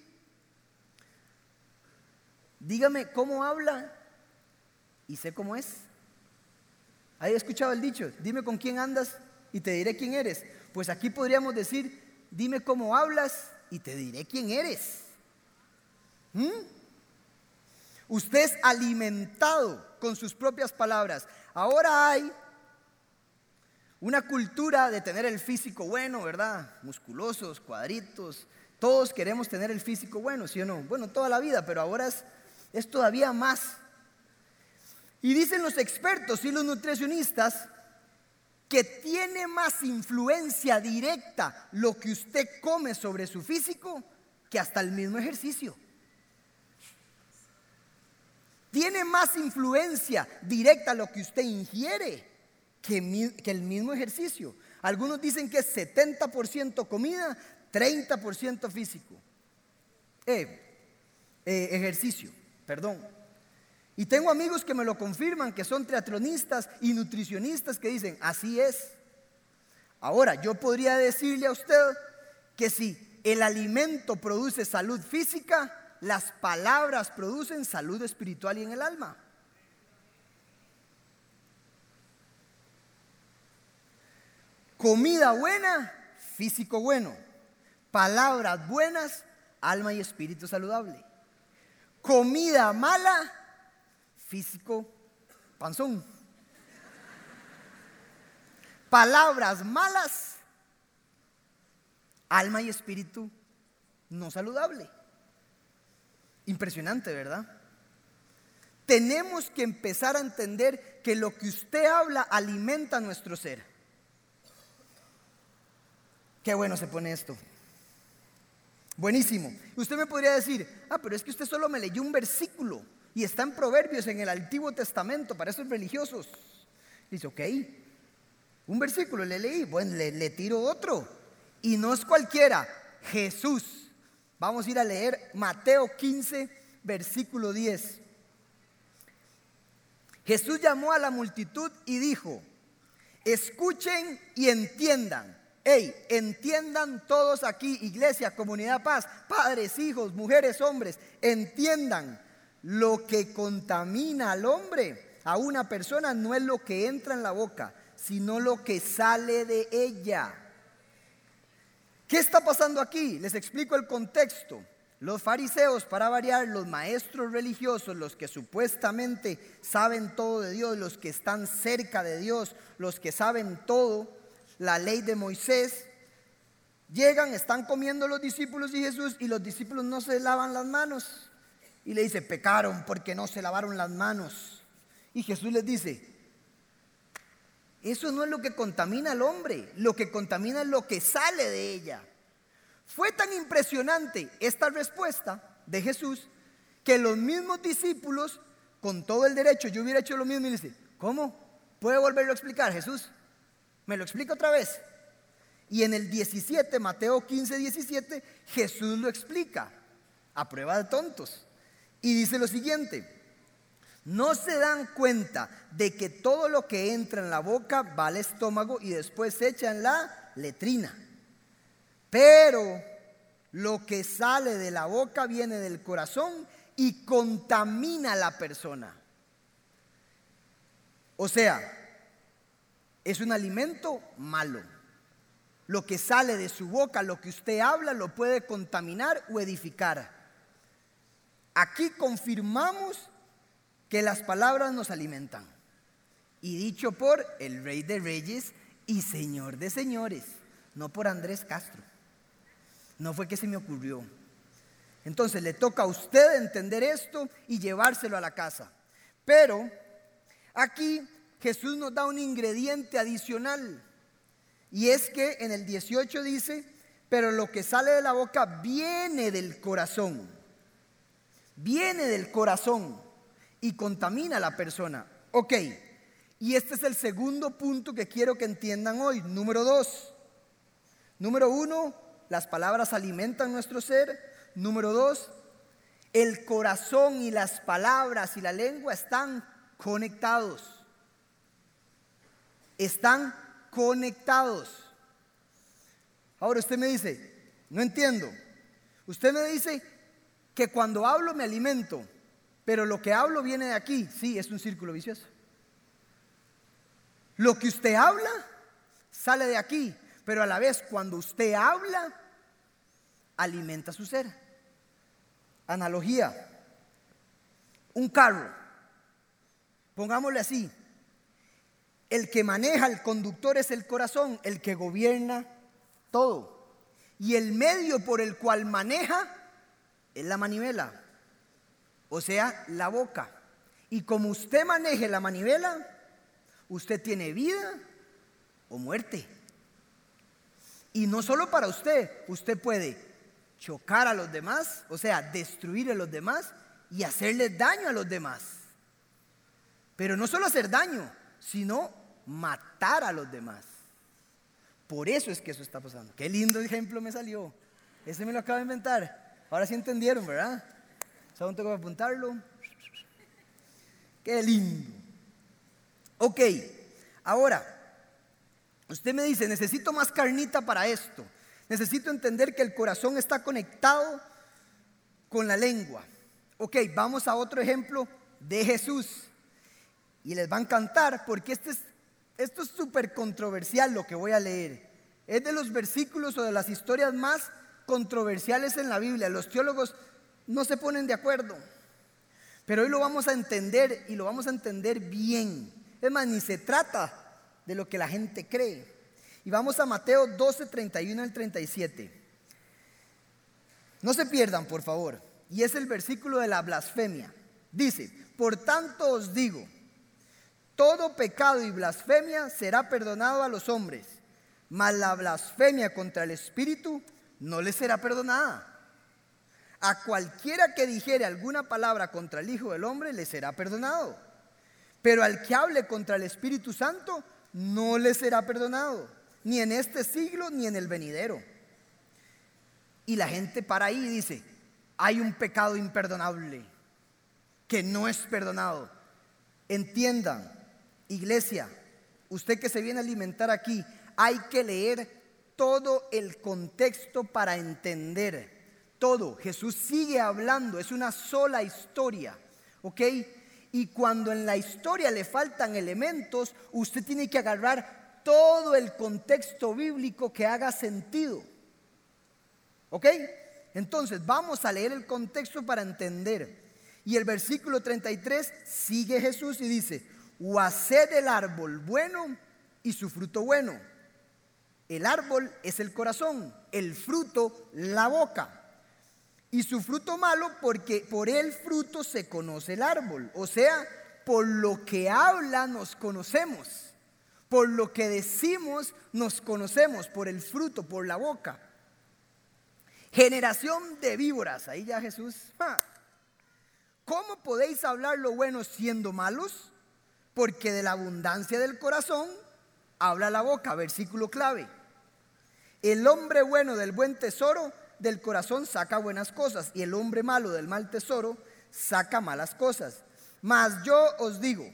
dígame 2.61 3.11
cómo 3.11 3.43
habla 3.43 3.93
y 5.09 5.17
sé 5.17 5.35
cómo 5.35 5.57
es. 5.57 5.79
¿Hay 7.19 7.35
escuchado 7.35 7.73
el 7.73 7.81
dicho? 7.81 8.11
Dime 8.21 8.45
con 8.45 8.57
quién 8.57 8.79
andas 8.79 9.19
y 9.53 9.61
te 9.61 9.73
diré 9.73 9.97
quién 9.97 10.15
eres. 10.15 10.45
Pues 10.73 10.89
aquí 10.89 11.11
podríamos 11.11 11.55
decir, 11.57 12.27
dime 12.31 12.63
cómo 12.63 12.97
hablas 12.97 13.51
y 13.69 13.81
te 13.81 13.97
diré 13.97 14.25
quién 14.25 14.51
eres. 14.51 15.01
¿Mm? 16.33 16.49
Usted 18.09 18.45
es 18.45 18.53
alimentado 18.63 19.85
con 19.99 20.15
sus 20.15 20.35
propias 20.35 20.73
palabras. 20.73 21.27
Ahora 21.53 22.11
hay 22.11 22.31
una 24.05 24.21
cultura 24.21 24.91
de 24.91 25.01
tener 25.01 25.25
el 25.25 25.41
físico 25.41 25.87
bueno, 25.87 26.23
¿verdad? 26.23 26.71
Musculosos, 26.83 27.59
cuadritos. 27.59 28.47
Todos 28.79 29.15
queremos 29.15 29.49
tener 29.49 29.71
el 29.71 29.81
físico 29.81 30.21
bueno, 30.21 30.47
¿sí 30.47 30.61
o 30.61 30.67
no? 30.67 30.83
Bueno, 30.83 31.09
toda 31.09 31.31
la 31.31 31.41
vida, 31.41 31.65
pero 31.65 31.81
ahora 31.81 32.09
es, 32.09 32.23
es 32.75 32.91
todavía 32.91 33.33
más 33.33 33.79
y 35.23 35.33
dicen 35.33 35.63
los 35.63 35.79
expertos 35.79 36.45
y 36.45 36.51
los 36.51 36.67
nutricionistas 36.67 37.67
que 38.69 38.85
tiene 38.85 39.47
más 39.47 39.83
influencia 39.83 40.81
directa 40.81 41.71
lo 41.73 41.99
que 41.99 42.13
usted 42.13 42.47
come 42.61 42.95
sobre 42.95 43.27
su 43.27 43.41
físico 43.41 44.05
que 44.51 44.61
hasta 44.61 44.81
el 44.81 44.93
mismo 44.93 45.17
ejercicio. 45.17 45.75
Tiene 48.71 49.03
más 49.05 49.35
influencia 49.37 50.29
directa 50.43 50.93
lo 50.93 51.07
que 51.07 51.23
usted 51.23 51.43
ingiere 51.43 52.34
que, 52.87 53.51
el 53.51 53.63
mismo 53.63 53.93
ejercicio. 53.93 54.55
Algunos 54.83 55.21
dicen 55.21 55.49
que 55.49 55.59
es 55.59 55.77
70% 55.77 56.87
comida, 56.87 57.37
30% 57.73 58.71
físico. 58.71 59.15
Eh, 60.27 60.61
eh, 61.47 61.69
ejercicio, 61.73 62.31
perdón. 62.67 63.01
Y 63.97 64.07
tengo 64.07 64.31
amigos 64.31 64.65
que 64.65 64.75
me 64.75 64.85
lo 64.85 64.99
confirman, 64.99 65.53
que 65.53 65.65
son 65.65 65.87
triatlonistas 65.87 66.69
y 66.81 66.93
nutricionistas 66.93 67.79
que 67.79 67.89
dicen, 67.89 68.19
así 68.21 68.61
es. 68.61 68.91
Ahora, 70.01 70.41
yo 70.41 70.55
podría 70.55 70.99
decirle 70.99 71.47
a 71.47 71.53
usted 71.53 71.97
que 72.57 72.69
si 72.69 73.21
el 73.23 73.43
alimento 73.43 74.17
produce 74.17 74.65
salud 74.65 75.01
física, 75.01 75.97
las 76.01 76.33
palabras 76.33 77.11
producen 77.11 77.65
salud 77.65 78.03
espiritual 78.03 78.59
y 78.59 78.65
en 78.65 78.73
el 78.73 78.83
alma. 78.83 79.17
Comida 84.85 85.33
buena, 85.33 85.95
físico 86.37 86.79
bueno. 86.79 87.17
Palabras 87.91 88.69
buenas, 88.69 89.25
alma 89.63 89.95
y 89.95 90.01
espíritu 90.01 90.47
saludable. 90.47 91.03
Comida 92.03 92.71
mala, 92.75 93.33
físico 94.29 94.87
panzón. 95.57 96.05
palabras 98.91 99.65
malas, 99.65 100.37
alma 102.29 102.61
y 102.61 102.69
espíritu 102.69 103.31
no 104.11 104.31
saludable. 104.31 104.91
Impresionante, 106.45 107.15
¿verdad? 107.15 107.59
Tenemos 108.85 109.49
que 109.49 109.63
empezar 109.63 110.15
a 110.17 110.21
entender 110.21 111.01
que 111.03 111.17
lo 111.17 111.35
que 111.35 111.49
usted 111.49 111.87
habla 111.87 112.21
alimenta 112.21 113.01
nuestro 113.01 113.35
ser. 113.35 113.74
Qué 116.45 116.53
bueno 116.53 116.77
se 116.77 116.87
pone 116.87 117.11
esto. 117.11 117.35
Buenísimo. 118.99 119.51
Usted 119.77 119.97
me 119.97 120.07
podría 120.07 120.35
decir, 120.35 120.69
ah, 120.91 120.99
pero 120.99 121.17
es 121.17 121.25
que 121.25 121.31
usted 121.31 121.47
solo 121.47 121.71
me 121.71 121.81
leyó 121.81 122.03
un 122.03 122.13
versículo 122.13 122.83
y 123.15 123.25
está 123.25 123.45
en 123.45 123.53
Proverbios 123.53 124.07
en 124.09 124.21
el 124.21 124.29
Antiguo 124.29 124.71
Testamento 124.71 125.35
para 125.35 125.51
esos 125.51 125.67
religiosos. 125.69 126.29
Dice, 127.11 127.27
ok, 127.27 127.41
un 128.67 128.79
versículo 128.79 129.25
le 129.25 129.39
leí, 129.39 129.65
bueno, 129.65 129.97
le, 129.97 130.13
le 130.13 130.31
tiro 130.31 130.61
otro. 130.61 131.09
Y 131.63 131.79
no 131.79 131.95
es 131.95 132.05
cualquiera, 132.05 132.69
Jesús. 133.05 133.91
Vamos 134.39 134.67
a 134.67 134.71
ir 134.71 134.79
a 134.79 134.85
leer 134.85 135.31
Mateo 135.33 135.97
15, 135.97 136.51
versículo 136.83 137.55
10. 137.55 138.01
Jesús 140.27 140.61
llamó 140.61 140.93
a 140.93 140.99
la 140.99 141.11
multitud 141.11 141.73
y 141.87 141.99
dijo, 141.99 142.43
escuchen 143.25 144.21
y 144.35 144.51
entiendan. 144.51 145.44
Hey, 145.67 145.95
entiendan 146.11 147.07
todos 147.07 147.43
aquí, 147.43 147.79
iglesia, 147.81 148.37
comunidad 148.37 148.83
paz, 148.83 149.09
padres, 149.27 149.79
hijos, 149.79 150.13
mujeres, 150.13 150.61
hombres, 150.61 150.99
entiendan 151.23 152.21
lo 152.63 153.07
que 153.07 153.33
contamina 153.33 154.33
al 154.33 154.45
hombre, 154.45 155.21
a 155.25 155.39
una 155.39 155.67
persona, 155.67 156.13
no 156.13 156.35
es 156.35 156.43
lo 156.43 156.59
que 156.59 156.87
entra 156.87 157.15
en 157.15 157.23
la 157.23 157.31
boca, 157.31 157.73
sino 157.97 158.41
lo 158.41 158.63
que 158.63 158.79
sale 158.79 159.47
de 159.47 159.67
ella. 159.73 160.35
¿Qué 162.07 162.19
está 162.19 162.45
pasando 162.45 162.83
aquí? 162.83 163.19
Les 163.19 163.35
explico 163.35 163.75
el 163.75 163.87
contexto. 163.87 164.63
Los 165.01 165.23
fariseos, 165.23 165.85
para 165.87 166.11
variar, 166.11 166.47
los 166.49 166.67
maestros 166.67 167.33
religiosos, 167.33 167.97
los 167.97 168.17
que 168.17 168.29
supuestamente 168.29 169.39
saben 169.63 170.15
todo 170.15 170.43
de 170.43 170.53
Dios, 170.53 170.77
los 170.77 170.99
que 170.99 171.09
están 171.09 171.47
cerca 171.47 172.03
de 172.03 172.19
Dios, 172.19 172.55
los 172.77 173.01
que 173.01 173.13
saben 173.13 173.59
todo, 173.67 174.24
la 174.59 174.79
ley 174.79 175.03
de 175.03 175.17
Moisés, 175.17 175.87
llegan, 176.93 177.35
están 177.35 177.65
comiendo 177.65 178.09
los 178.09 178.21
discípulos 178.21 178.75
y 178.75 178.83
Jesús 178.83 179.17
y 179.19 179.29
los 179.29 179.43
discípulos 179.43 179.85
no 179.85 180.01
se 180.01 180.21
lavan 180.21 180.55
las 180.55 180.67
manos. 180.67 181.31
Y 181.85 181.95
le 181.95 182.03
dice, 182.03 182.23
pecaron 182.23 182.85
porque 182.87 183.15
no 183.15 183.27
se 183.27 183.43
lavaron 183.43 183.77
las 183.77 183.91
manos. 183.91 184.63
Y 185.13 185.23
Jesús 185.23 185.53
les 185.53 185.65
dice, 185.65 186.15
eso 187.83 188.11
no 188.11 188.25
es 188.25 188.31
lo 188.31 188.41
que 188.41 188.55
contamina 188.55 189.13
al 189.13 189.23
hombre, 189.23 189.71
lo 189.77 189.95
que 189.95 190.11
contamina 190.11 190.63
es 190.63 190.69
lo 190.69 190.87
que 190.87 191.01
sale 191.01 191.51
de 191.51 191.73
ella. 191.73 192.03
Fue 192.87 193.13
tan 193.13 193.33
impresionante 193.33 194.31
esta 194.41 194.71
respuesta 194.71 195.59
de 195.67 195.83
Jesús 195.83 196.29
que 196.83 196.99
los 196.99 197.17
mismos 197.17 197.61
discípulos, 197.63 198.41
con 198.81 199.05
todo 199.05 199.27
el 199.27 199.35
derecho, 199.35 199.69
yo 199.69 199.83
hubiera 199.83 200.01
hecho 200.01 200.17
lo 200.17 200.25
mismo 200.25 200.47
y 200.47 200.51
le 200.51 200.57
dice, 200.59 200.75
¿cómo? 200.99 201.35
¿Puede 201.79 201.99
volverlo 201.99 202.33
a 202.33 202.35
explicar 202.35 202.73
Jesús? 202.73 203.11
¿Me 203.87 203.97
lo 203.97 204.05
explica 204.05 204.35
otra 204.35 204.51
vez? 204.51 204.81
Y 205.71 205.83
en 205.83 205.95
el 205.95 206.11
17, 206.11 206.79
Mateo 206.79 207.27
15, 207.27 207.59
17, 207.59 208.23
Jesús 208.49 208.99
lo 208.99 209.09
explica 209.09 209.71
a 210.35 210.49
prueba 210.49 210.77
de 210.77 210.85
tontos. 210.85 211.47
Y 212.01 212.15
dice 212.15 212.39
lo 212.39 212.47
siguiente, 212.47 213.09
no 214.05 214.35
se 214.35 214.59
dan 214.59 214.91
cuenta 214.95 215.49
de 215.71 215.95
que 215.95 216.11
todo 216.11 216.49
lo 216.49 216.67
que 216.67 216.93
entra 216.93 217.23
en 217.23 217.31
la 217.31 217.41
boca 217.41 217.83
va 217.83 218.09
al 218.09 218.19
estómago 218.19 218.79
y 218.81 218.91
después 218.91 219.35
se 219.35 219.49
echa 219.49 219.71
en 219.71 219.83
la 219.83 220.33
letrina. 220.37 220.95
Pero 222.11 222.83
lo 223.53 223.87
que 223.87 224.05
sale 224.05 224.57
de 224.57 224.71
la 224.71 224.87
boca 224.87 225.27
viene 225.27 225.57
del 225.57 225.83
corazón 225.83 226.47
y 226.77 227.05
contamina 227.05 228.13
a 228.13 228.17
la 228.17 228.37
persona. 228.37 228.95
O 231.17 231.29
sea, 231.29 231.84
es 233.05 233.21
un 233.21 233.33
alimento 233.33 234.03
malo. 234.17 234.63
Lo 235.67 235.87
que 235.87 235.99
sale 235.99 236.37
de 236.37 236.49
su 236.49 236.69
boca, 236.69 237.03
lo 237.03 237.21
que 237.21 237.29
usted 237.29 237.61
habla, 237.61 237.93
lo 237.93 238.15
puede 238.15 238.45
contaminar 238.47 239.25
o 239.31 239.41
edificar. 239.41 240.11
Aquí 241.55 241.91
confirmamos 241.91 243.09
que 243.89 244.03
las 244.03 244.23
palabras 244.23 244.73
nos 244.73 244.91
alimentan. 244.91 245.47
Y 246.41 246.57
dicho 246.57 246.93
por 246.93 247.25
el 247.41 247.63
Rey 247.65 247.83
de 247.83 248.01
Reyes 248.01 248.53
y 248.87 249.03
Señor 249.03 249.57
de 249.57 249.71
Señores, 249.71 250.25
no 250.75 250.91
por 250.91 251.07
Andrés 251.09 251.45
Castro. 251.45 251.83
No 252.99 253.15
fue 253.15 253.29
que 253.29 253.37
se 253.37 253.47
me 253.47 253.57
ocurrió. 253.57 254.05
Entonces 255.05 255.43
le 255.43 255.55
toca 255.55 255.83
a 255.83 255.87
usted 255.87 256.37
entender 256.37 256.83
esto 256.83 257.29
y 257.47 257.59
llevárselo 257.59 258.17
a 258.17 258.21
la 258.21 258.33
casa. 258.33 258.71
Pero 259.25 259.71
aquí 260.55 261.07
Jesús 261.45 261.77
nos 261.77 261.93
da 261.93 262.07
un 262.07 262.19
ingrediente 262.19 262.99
adicional. 262.99 263.83
Y 264.71 264.89
es 264.89 265.11
que 265.11 265.37
en 265.41 265.53
el 265.53 265.67
18 265.67 266.23
dice, 266.23 266.65
pero 267.11 267.33
lo 267.33 267.51
que 267.51 267.63
sale 267.63 267.91
de 267.91 268.01
la 268.01 268.13
boca 268.13 268.47
viene 268.63 269.31
del 269.31 269.61
corazón. 269.61 270.27
Viene 271.55 272.07
del 272.07 272.31
corazón 272.31 272.99
y 273.61 273.77
contamina 273.77 274.39
a 274.39 274.41
la 274.41 274.57
persona. 274.57 275.07
Ok, 275.33 275.53
y 276.39 276.55
este 276.55 276.77
es 276.77 276.83
el 276.83 276.95
segundo 276.95 277.59
punto 277.59 277.93
que 277.93 278.09
quiero 278.09 278.39
que 278.39 278.47
entiendan 278.47 279.03
hoy. 279.03 279.21
Número 279.21 279.65
dos. 279.65 280.15
Número 281.19 281.51
uno, 281.51 281.95
las 282.31 282.47
palabras 282.47 282.95
alimentan 282.95 283.53
nuestro 283.53 283.83
ser. 283.83 284.19
Número 284.55 284.95
dos, 284.95 285.31
el 286.15 286.47
corazón 286.47 287.21
y 287.21 287.31
las 287.31 287.61
palabras 287.61 288.39
y 288.39 288.41
la 288.41 288.53
lengua 288.53 288.95
están 288.95 289.47
conectados 289.77 290.74
están 292.79 293.35
conectados. 293.71 294.85
Ahora 296.41 296.61
usted 296.61 296.79
me 296.79 296.87
dice, 296.87 297.33
no 297.71 297.83
entiendo. 297.83 298.31
Usted 299.07 299.33
me 299.33 299.43
dice 299.45 299.83
que 300.55 300.69
cuando 300.69 301.07
hablo 301.07 301.35
me 301.35 301.45
alimento, 301.45 302.07
pero 302.65 302.87
lo 302.87 303.03
que 303.03 303.13
hablo 303.13 303.43
viene 303.43 303.67
de 303.67 303.75
aquí. 303.75 304.07
Sí, 304.07 304.39
es 304.39 304.51
un 304.51 304.59
círculo 304.59 304.93
vicioso. 304.93 305.27
Lo 307.37 307.59
que 307.59 307.69
usted 307.69 307.95
habla 307.95 308.31
sale 309.11 309.47
de 309.47 309.57
aquí, 309.57 309.95
pero 310.25 310.43
a 310.43 310.47
la 310.47 310.59
vez 310.59 310.85
cuando 310.89 311.17
usted 311.17 311.55
habla, 311.55 312.15
alimenta 313.37 313.93
su 313.93 314.07
ser. 314.07 314.27
Analogía. 315.67 316.51
Un 317.93 318.09
carro. 318.09 318.53
Pongámosle 319.95 320.41
así. 320.41 320.71
El 322.11 322.31
que 322.31 322.45
maneja, 322.45 322.87
el 322.87 323.03
conductor 323.03 323.57
es 323.57 323.71
el 323.71 323.87
corazón, 323.87 324.39
el 324.43 324.61
que 324.61 324.75
gobierna 324.75 325.47
todo. 326.11 326.55
Y 327.19 327.37
el 327.37 327.53
medio 327.53 328.01
por 328.01 328.21
el 328.21 328.37
cual 328.37 328.65
maneja 328.65 329.29
es 330.15 330.25
la 330.25 330.37
manivela, 330.37 330.93
o 332.09 332.21
sea, 332.21 332.65
la 332.69 332.89
boca. 332.89 333.31
Y 333.91 334.03
como 334.03 334.29
usted 334.29 334.65
maneje 334.65 335.09
la 335.09 335.21
manivela, 335.21 335.87
usted 336.69 337.01
tiene 337.03 337.33
vida 337.33 337.75
o 338.69 338.79
muerte. 338.79 339.27
Y 340.93 341.07
no 341.07 341.23
solo 341.23 341.51
para 341.51 341.67
usted, 341.67 342.11
usted 342.29 342.59
puede 342.61 342.97
chocar 343.59 344.07
a 344.07 344.15
los 344.15 344.31
demás, 344.31 344.85
o 344.89 344.99
sea, 344.99 345.23
destruir 345.23 345.91
a 345.91 345.95
los 345.95 346.11
demás 346.11 346.53
y 346.91 347.03
hacerles 347.03 347.57
daño 347.59 347.89
a 347.89 347.93
los 347.93 348.09
demás. 348.09 348.43
Pero 349.97 350.17
no 350.17 350.27
solo 350.27 350.47
hacer 350.47 350.69
daño, 350.71 351.11
sino 351.51 351.93
matar 352.27 353.05
a 353.05 353.13
los 353.13 353.31
demás. 353.31 353.65
Por 354.87 355.09
eso 355.09 355.31
es 355.31 355.41
que 355.41 355.51
eso 355.51 355.63
está 355.63 355.81
pasando. 355.81 356.15
Qué 356.17 356.29
lindo 356.29 356.61
ejemplo 356.61 357.01
me 357.01 357.13
salió. 357.13 357.53
Ese 358.07 358.25
me 358.25 358.33
lo 358.33 358.39
acabo 358.39 358.57
de 358.57 358.63
inventar. 358.63 359.45
Ahora 359.51 359.67
sí 359.67 359.75
entendieron, 359.75 360.27
¿verdad? 360.27 360.63
Solo 361.37 361.55
tengo 361.55 361.71
que 361.71 361.77
apuntarlo. 361.77 362.37
Qué 364.23 364.43
lindo. 364.43 364.91
Ok, 366.19 366.41
ahora, 367.25 367.63
usted 368.89 369.13
me 369.13 369.25
dice, 369.25 369.49
necesito 369.49 369.93
más 369.93 370.11
carnita 370.11 370.63
para 370.63 370.87
esto. 370.87 371.25
Necesito 371.69 372.11
entender 372.11 372.55
que 372.55 372.63
el 372.63 372.75
corazón 372.75 373.19
está 373.19 373.43
conectado 373.43 374.21
con 375.29 375.47
la 375.47 375.57
lengua. 375.57 376.05
Ok, 376.57 376.77
vamos 376.95 377.27
a 377.29 377.35
otro 377.35 377.61
ejemplo 377.61 378.09
de 378.41 378.65
Jesús 378.65 379.29
y 380.25 380.35
les 380.35 380.51
va 380.51 380.57
a 380.57 380.61
encantar 380.61 381.25
porque 381.27 381.53
este 381.53 381.71
es, 381.71 381.81
esto 382.39 382.63
es 382.63 382.71
súper 382.71 383.13
controversial 383.13 383.93
lo 383.93 384.07
que 384.07 384.15
voy 384.15 384.33
a 384.33 384.41
leer. 384.41 384.91
Es 385.27 385.45
de 385.45 385.53
los 385.53 385.73
versículos 385.73 386.37
o 386.39 386.43
de 386.43 386.53
las 386.53 386.69
historias 386.69 387.15
más 387.15 387.51
controversiales 387.87 388.77
en 388.79 388.89
la 388.89 388.99
Biblia. 388.99 389.29
Los 389.29 389.49
teólogos 389.49 389.95
no 390.47 390.65
se 390.65 390.77
ponen 390.77 391.07
de 391.07 391.15
acuerdo. 391.15 391.57
Pero 392.67 392.83
hoy 392.83 392.89
lo 392.89 393.01
vamos 393.01 393.29
a 393.29 393.33
entender 393.33 394.07
y 394.09 394.17
lo 394.17 394.25
vamos 394.25 394.47
a 394.47 394.51
entender 394.51 394.99
bien. 394.99 395.73
Es 396.01 396.11
más, 396.11 396.27
ni 396.27 396.41
se 396.41 396.59
trata 396.59 397.13
de 397.67 397.75
lo 397.75 397.89
que 397.89 397.99
la 397.99 398.09
gente 398.09 398.47
cree. 398.47 398.93
Y 399.45 399.51
vamos 399.51 399.79
a 399.79 399.87
Mateo 399.87 400.27
12, 400.27 400.67
31 400.67 401.23
al 401.23 401.33
37. 401.33 402.23
No 404.01 404.15
se 404.15 404.27
pierdan, 404.27 404.65
por 404.67 404.83
favor. 404.83 405.21
Y 405.51 405.63
es 405.63 405.75
el 405.75 405.87
versículo 405.87 406.39
de 406.39 406.49
la 406.49 406.63
blasfemia. 406.63 407.33
Dice, 407.71 408.11
por 408.37 408.57
tanto 408.57 409.09
os 409.11 409.35
digo, 409.35 409.67
todo 410.77 411.15
pecado 411.15 411.63
y 411.63 411.71
blasfemia 411.71 412.51
será 412.51 412.89
perdonado 412.89 413.43
a 413.43 413.49
los 413.49 413.69
hombres, 413.69 414.07
mas 414.69 414.95
la 414.95 415.15
blasfemia 415.15 415.95
contra 415.95 416.25
el 416.25 416.33
Espíritu 416.33 417.03
no 417.41 417.63
le 417.63 417.73
será 417.73 417.99
perdonada. 417.99 418.71
A 419.81 420.03
cualquiera 420.03 420.75
que 420.75 420.87
dijere 420.87 421.25
alguna 421.25 421.65
palabra 421.65 422.11
contra 422.11 422.41
el 422.41 422.49
Hijo 422.49 422.73
del 422.73 422.85
Hombre 422.85 423.13
le 423.13 423.27
será 423.27 423.53
perdonado. 423.53 424.19
Pero 425.03 425.23
al 425.23 425.43
que 425.43 425.55
hable 425.55 425.87
contra 425.87 426.17
el 426.17 426.23
Espíritu 426.23 426.73
Santo 426.73 427.23
no 427.53 427.99
le 427.99 428.15
será 428.15 428.47
perdonado, 428.47 429.09
ni 429.45 429.61
en 429.61 429.73
este 429.73 430.03
siglo 430.03 430.51
ni 430.51 430.67
en 430.67 430.77
el 430.77 430.89
venidero. 430.89 431.43
Y 433.07 433.17
la 433.17 433.29
gente 433.29 433.63
para 433.63 433.87
ahí 433.87 434.01
dice, 434.09 434.43
hay 434.97 435.21
un 435.21 435.35
pecado 435.35 435.77
imperdonable 435.77 436.65
que 437.69 437.83
no 437.83 438.09
es 438.09 438.19
perdonado. 438.19 438.91
Entiendan, 439.69 440.51
iglesia, 441.15 441.69
usted 442.29 442.59
que 442.59 442.69
se 442.69 442.83
viene 442.83 443.01
a 443.01 443.03
alimentar 443.03 443.51
aquí, 443.51 443.85
hay 444.17 444.39
que 444.51 444.65
leer 444.65 445.23
todo 445.57 446.09
el 446.13 446.39
contexto 446.39 447.25
para 447.25 447.57
entender 447.57 448.51
todo. 448.99 449.37
Jesús 449.37 449.75
sigue 449.75 450.21
hablando, 450.21 450.79
es 450.79 450.91
una 450.93 451.13
sola 451.13 451.63
historia, 451.63 452.39
¿ok? 452.83 453.01
Y 453.73 453.89
cuando 453.89 454.33
en 454.33 454.47
la 454.47 454.57
historia 454.57 455.11
le 455.11 455.25
faltan 455.25 455.75
elementos, 455.75 456.55
usted 456.73 457.05
tiene 457.05 457.29
que 457.29 457.39
agarrar 457.39 458.23
todo 458.25 458.75
el 458.75 458.95
contexto 458.95 459.75
bíblico 459.75 460.33
que 460.33 460.47
haga 460.47 460.73
sentido. 460.73 461.43
¿Ok? 462.91 463.07
Entonces 463.75 464.25
vamos 464.25 464.65
a 464.65 464.73
leer 464.73 464.93
el 464.93 465.07
contexto 465.07 465.65
para 465.67 465.83
entender. 465.83 466.63
Y 467.05 467.17
el 467.17 467.25
versículo 467.25 467.81
33 467.83 468.53
sigue 468.65 469.21
Jesús 469.21 469.61
y 469.61 469.69
dice, 469.69 470.07
o 470.41 470.61
haced 470.61 471.13
el 471.13 471.29
árbol 471.29 471.79
bueno 471.79 472.37
y 472.83 472.93
su 472.93 473.11
fruto 473.11 473.43
bueno. 473.43 473.79
El 474.89 475.07
árbol 475.07 475.53
es 475.63 475.81
el 475.81 475.93
corazón, 475.93 476.55
el 476.73 476.95
fruto 476.95 477.71
la 477.73 478.09
boca 478.09 478.65
y 479.51 479.63
su 479.63 479.81
fruto 479.81 480.19
malo 480.19 480.51
porque 480.61 481.07
por 481.09 481.29
el 481.29 481.53
fruto 481.53 482.03
se 482.03 482.29
conoce 482.29 482.73
el 482.73 482.83
árbol. 482.83 483.31
O 483.35 483.47
sea, 483.47 483.87
por 484.25 484.47
lo 484.47 484.85
que 484.85 485.09
habla 485.09 485.67
nos 485.67 485.95
conocemos. 485.95 486.93
Por 487.49 487.69
lo 487.69 487.93
que 487.93 488.09
decimos 488.09 488.95
nos 489.13 489.41
conocemos, 489.41 490.09
por 490.09 490.27
el 490.27 490.43
fruto, 490.43 490.83
por 490.83 491.07
la 491.07 491.15
boca. 491.15 491.61
Generación 493.13 494.01
de 494.01 494.17
víboras, 494.17 494.67
ahí 494.67 494.87
ya 494.87 495.01
Jesús. 495.01 495.37
¿Cómo 497.05 497.41
podéis 497.45 497.85
hablar 497.85 498.19
lo 498.19 498.33
bueno 498.33 498.65
siendo 498.65 499.13
malos? 499.13 499.71
Porque 500.35 500.73
de 500.73 500.83
la 500.83 500.93
abundancia 500.93 501.59
del 501.59 501.79
corazón 501.79 502.29
habla 502.99 503.31
la 503.31 503.43
boca, 503.43 503.75
versículo 503.75 504.31
clave. 504.31 504.69
El 505.83 506.07
hombre 506.07 506.43
bueno 506.43 506.77
del 506.77 506.93
buen 506.93 507.19
tesoro 507.19 507.73
del 507.99 508.21
corazón 508.21 508.67
saca 508.67 508.99
buenas 508.99 509.33
cosas 509.33 509.71
y 509.75 509.83
el 509.83 509.95
hombre 509.95 510.23
malo 510.23 510.51
del 510.51 510.69
mal 510.69 510.91
tesoro 510.91 511.37
saca 511.71 512.21
malas 512.21 512.55
cosas. 512.55 513.03
Mas 513.43 513.83
yo 513.85 514.17
os 514.19 514.41
digo 514.41 514.65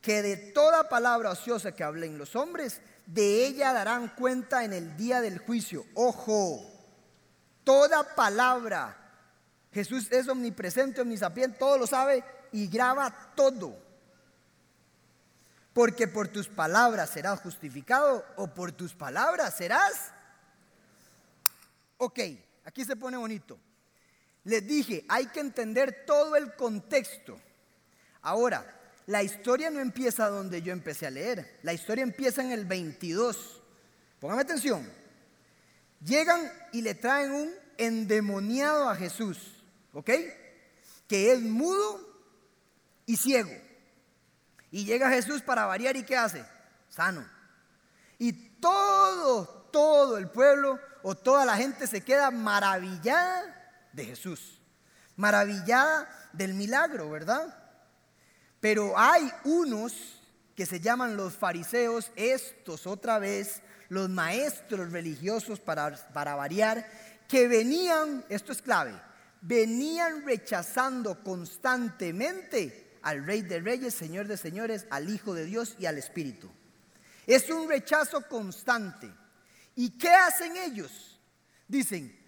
que 0.00 0.22
de 0.22 0.36
toda 0.36 0.88
palabra 0.88 1.30
ociosa 1.30 1.72
que 1.72 1.84
hablen 1.84 2.18
los 2.18 2.36
hombres, 2.36 2.80
de 3.06 3.46
ella 3.46 3.72
darán 3.72 4.08
cuenta 4.16 4.64
en 4.64 4.72
el 4.72 4.96
día 4.96 5.20
del 5.20 5.38
juicio. 5.38 5.84
Ojo, 5.94 6.60
toda 7.64 8.14
palabra. 8.14 8.96
Jesús 9.72 10.10
es 10.10 10.28
omnipresente, 10.28 11.00
omnisapiente, 11.00 11.58
todo 11.58 11.76
lo 11.76 11.86
sabe 11.86 12.24
y 12.52 12.68
graba 12.68 13.32
todo. 13.34 13.85
Porque 15.76 16.08
por 16.08 16.26
tus 16.26 16.48
palabras 16.48 17.10
serás 17.10 17.38
justificado 17.38 18.24
o 18.34 18.48
por 18.48 18.72
tus 18.72 18.94
palabras 18.94 19.56
serás. 19.56 20.10
Ok, 21.98 22.18
Aquí 22.66 22.84
se 22.84 22.96
pone 22.96 23.16
bonito. 23.16 23.58
Les 24.44 24.66
dije, 24.66 25.04
hay 25.08 25.26
que 25.26 25.40
entender 25.40 26.04
todo 26.04 26.36
el 26.36 26.54
contexto. 26.54 27.40
Ahora, 28.22 28.66
la 29.06 29.22
historia 29.22 29.70
no 29.70 29.78
empieza 29.78 30.28
donde 30.28 30.62
yo 30.62 30.72
empecé 30.72 31.06
a 31.06 31.10
leer. 31.10 31.58
La 31.62 31.72
historia 31.72 32.02
empieza 32.02 32.42
en 32.42 32.50
el 32.50 32.64
22. 32.64 33.62
Póngame 34.18 34.42
atención. 34.42 34.90
Llegan 36.04 36.52
y 36.72 36.82
le 36.82 36.96
traen 36.96 37.30
un 37.30 37.54
endemoniado 37.78 38.90
a 38.90 38.96
Jesús, 38.96 39.38
¿ok? 39.92 40.10
Que 41.06 41.32
es 41.32 41.40
mudo 41.40 42.00
y 43.06 43.16
ciego. 43.16 43.52
Y 44.76 44.84
llega 44.84 45.08
Jesús 45.08 45.40
para 45.40 45.64
variar 45.64 45.96
y 45.96 46.02
¿qué 46.02 46.18
hace? 46.18 46.44
Sano. 46.90 47.26
Y 48.18 48.30
todo, 48.60 49.46
todo 49.72 50.18
el 50.18 50.28
pueblo 50.28 50.78
o 51.02 51.14
toda 51.14 51.46
la 51.46 51.56
gente 51.56 51.86
se 51.86 52.02
queda 52.02 52.30
maravillada 52.30 53.88
de 53.94 54.04
Jesús, 54.04 54.60
maravillada 55.16 56.28
del 56.34 56.52
milagro, 56.52 57.08
¿verdad? 57.08 57.56
Pero 58.60 58.98
hay 58.98 59.32
unos 59.44 60.20
que 60.54 60.66
se 60.66 60.78
llaman 60.78 61.16
los 61.16 61.32
fariseos, 61.32 62.12
estos 62.14 62.86
otra 62.86 63.18
vez, 63.18 63.62
los 63.88 64.10
maestros 64.10 64.92
religiosos 64.92 65.58
para, 65.58 65.96
para 66.12 66.34
variar, 66.34 66.86
que 67.26 67.48
venían, 67.48 68.26
esto 68.28 68.52
es 68.52 68.60
clave, 68.60 68.92
venían 69.40 70.26
rechazando 70.26 71.24
constantemente 71.24 72.85
al 73.06 73.24
Rey 73.24 73.42
de 73.42 73.60
Reyes, 73.60 73.94
Señor 73.94 74.26
de 74.26 74.36
Señores, 74.36 74.84
al 74.90 75.08
Hijo 75.08 75.32
de 75.32 75.44
Dios 75.44 75.76
y 75.78 75.86
al 75.86 75.96
Espíritu. 75.96 76.50
Es 77.24 77.48
un 77.50 77.68
rechazo 77.68 78.20
constante. 78.22 79.08
¿Y 79.76 79.90
qué 79.90 80.10
hacen 80.10 80.56
ellos? 80.56 81.20
Dicen, 81.68 82.18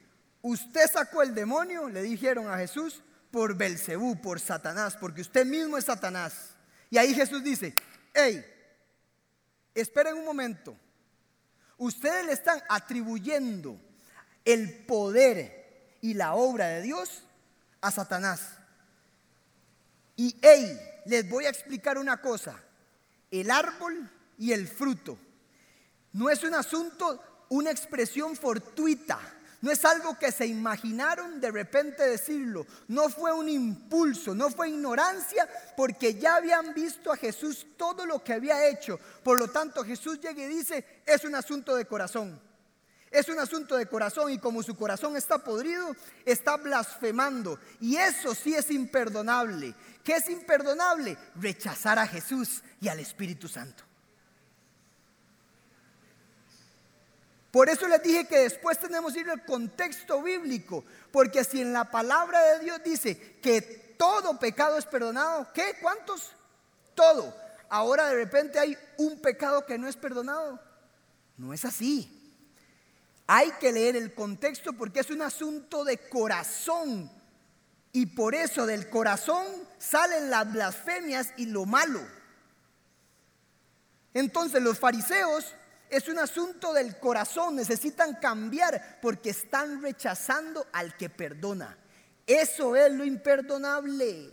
usted 0.41 0.89
sacó 0.89 1.23
el 1.23 1.35
demonio, 1.35 1.89
le 1.89 2.01
dijeron 2.03 2.49
a 2.49 2.59
Jesús, 2.59 3.03
por 3.33 3.57
Belcebú, 3.57 4.23
por 4.23 4.39
Satanás, 4.39 4.97
porque 4.97 5.21
usted 5.21 5.45
mismo 5.45 5.77
es 5.77 5.87
Satanás. 5.87 6.51
Y 6.91 6.99
ahí 6.99 7.13
Jesús 7.13 7.43
dice, 7.43 7.75
hey, 8.15 8.47
esperen 9.75 10.15
un 10.15 10.25
momento. 10.25 10.77
Ustedes 11.77 12.25
le 12.25 12.33
están 12.35 12.63
atribuyendo 12.69 13.81
el 14.45 14.87
poder 14.87 15.97
y 16.03 16.15
la 16.15 16.35
obra 16.35 16.69
de 16.69 16.83
Dios 16.83 17.25
a 17.81 17.91
Satanás. 17.91 18.58
Y 20.19 20.37
hey, 20.43 20.79
les 21.07 21.31
voy 21.31 21.47
a 21.47 21.49
explicar 21.49 21.97
una 21.97 22.21
cosa. 22.21 22.61
El 23.31 23.51
árbol 23.51 24.11
y 24.37 24.53
el 24.53 24.67
fruto 24.67 25.17
no 26.13 26.29
es 26.29 26.43
un 26.43 26.55
asunto 26.55 27.47
una 27.51 27.71
expresión 27.71 28.35
fortuita. 28.37 29.19
No 29.61 29.71
es 29.71 29.85
algo 29.85 30.19
que 30.19 30.33
se 30.33 30.47
imaginaron 30.47 31.41
de 31.41 31.53
repente 31.53 32.03
decirlo. 32.05 32.67
No 32.89 33.09
fue 33.09 33.33
un 33.33 33.49
impulso, 33.49 34.35
no 34.35 34.51
fue 34.51 34.71
ignorancia, 34.71 35.49
porque 35.77 36.15
ya 36.15 36.37
habían 36.37 36.75
visto 36.75 37.13
a 37.13 37.17
Jesús 37.17 37.67
todo 37.77 38.05
lo 38.05 38.23
que 38.23 38.33
había 38.33 38.69
hecho. 38.69 38.99
Por 39.23 39.39
lo 39.39 39.49
tanto, 39.49 39.85
Jesús 39.85 40.21
llega 40.21 40.43
y 40.43 40.49
dice, 40.49 41.03
es 41.07 41.25
un 41.25 41.37
asunto 41.37 41.77
de 41.77 41.87
corazón. 41.87 42.41
Es 43.11 43.29
un 43.29 43.39
asunto 43.39 43.77
de 43.77 43.87
corazón 43.87 44.31
y 44.31 44.39
como 44.39 44.63
su 44.63 44.77
corazón 44.77 45.17
está 45.17 45.39
podrido, 45.39 45.95
está 46.25 46.57
blasfemando. 46.57 47.59
Y 47.81 47.97
eso 47.97 48.35
sí 48.35 48.55
es 48.55 48.71
imperdonable. 48.71 49.75
¿Qué 50.05 50.17
es 50.17 50.29
imperdonable? 50.29 51.17
Rechazar 51.37 51.99
a 51.99 52.07
Jesús 52.07 52.63
y 52.81 52.89
al 52.89 53.01
Espíritu 53.01 53.49
Santo. 53.49 53.85
Por 57.51 57.69
eso 57.71 57.89
les 57.89 58.03
dije 58.03 58.27
que 58.27 58.41
después 58.41 58.79
tenemos 58.79 59.15
que 59.15 59.21
ir 59.21 59.31
al 59.31 59.45
contexto 59.45 60.23
bíblico, 60.23 60.85
porque 61.11 61.45
si 61.45 61.63
en 61.63 61.73
la 61.73 61.91
palabra 61.91 62.43
de 62.43 62.65
Dios 62.65 62.81
dice 62.85 63.39
que 63.41 63.97
todo 63.99 64.39
pecado 64.39 64.77
es 64.77 64.85
perdonado, 64.85 65.51
¿qué? 65.55 65.77
¿Cuántos? 65.81 66.33
Todo. 66.95 67.35
Ahora 67.71 68.09
de 68.09 68.17
repente 68.17 68.59
hay 68.59 68.77
un 68.99 69.21
pecado 69.21 69.65
que 69.65 69.79
no 69.79 69.89
es 69.89 69.97
perdonado. 69.97 70.61
No 71.39 71.55
es 71.55 71.65
así. 71.65 72.18
Hay 73.31 73.53
que 73.61 73.73
leer 73.73 73.95
el 73.95 74.15
contexto 74.15 74.73
porque 74.73 75.01
es 75.01 75.11
un 75.11 75.21
asunto 75.21 75.85
de 75.85 75.99
corazón. 76.09 77.13
Y 77.93 78.07
por 78.07 78.35
eso 78.35 78.65
del 78.65 78.89
corazón 78.89 79.47
salen 79.77 80.31
las 80.31 80.51
blasfemias 80.51 81.35
y 81.37 81.45
lo 81.45 81.67
malo. 81.67 82.01
Entonces 84.15 84.63
los 84.63 84.79
fariseos 84.79 85.55
es 85.91 86.09
un 86.09 86.19
asunto 86.19 86.73
del 86.73 86.99
corazón, 86.99 87.57
necesitan 87.57 88.15
cambiar 88.15 88.99
porque 89.03 89.31
están 89.31 89.83
rechazando 89.83 90.67
al 90.73 90.97
que 90.97 91.11
perdona. 91.11 91.77
Eso 92.27 92.77
es 92.77 92.91
lo 92.91 93.05
imperdonable. 93.05 94.33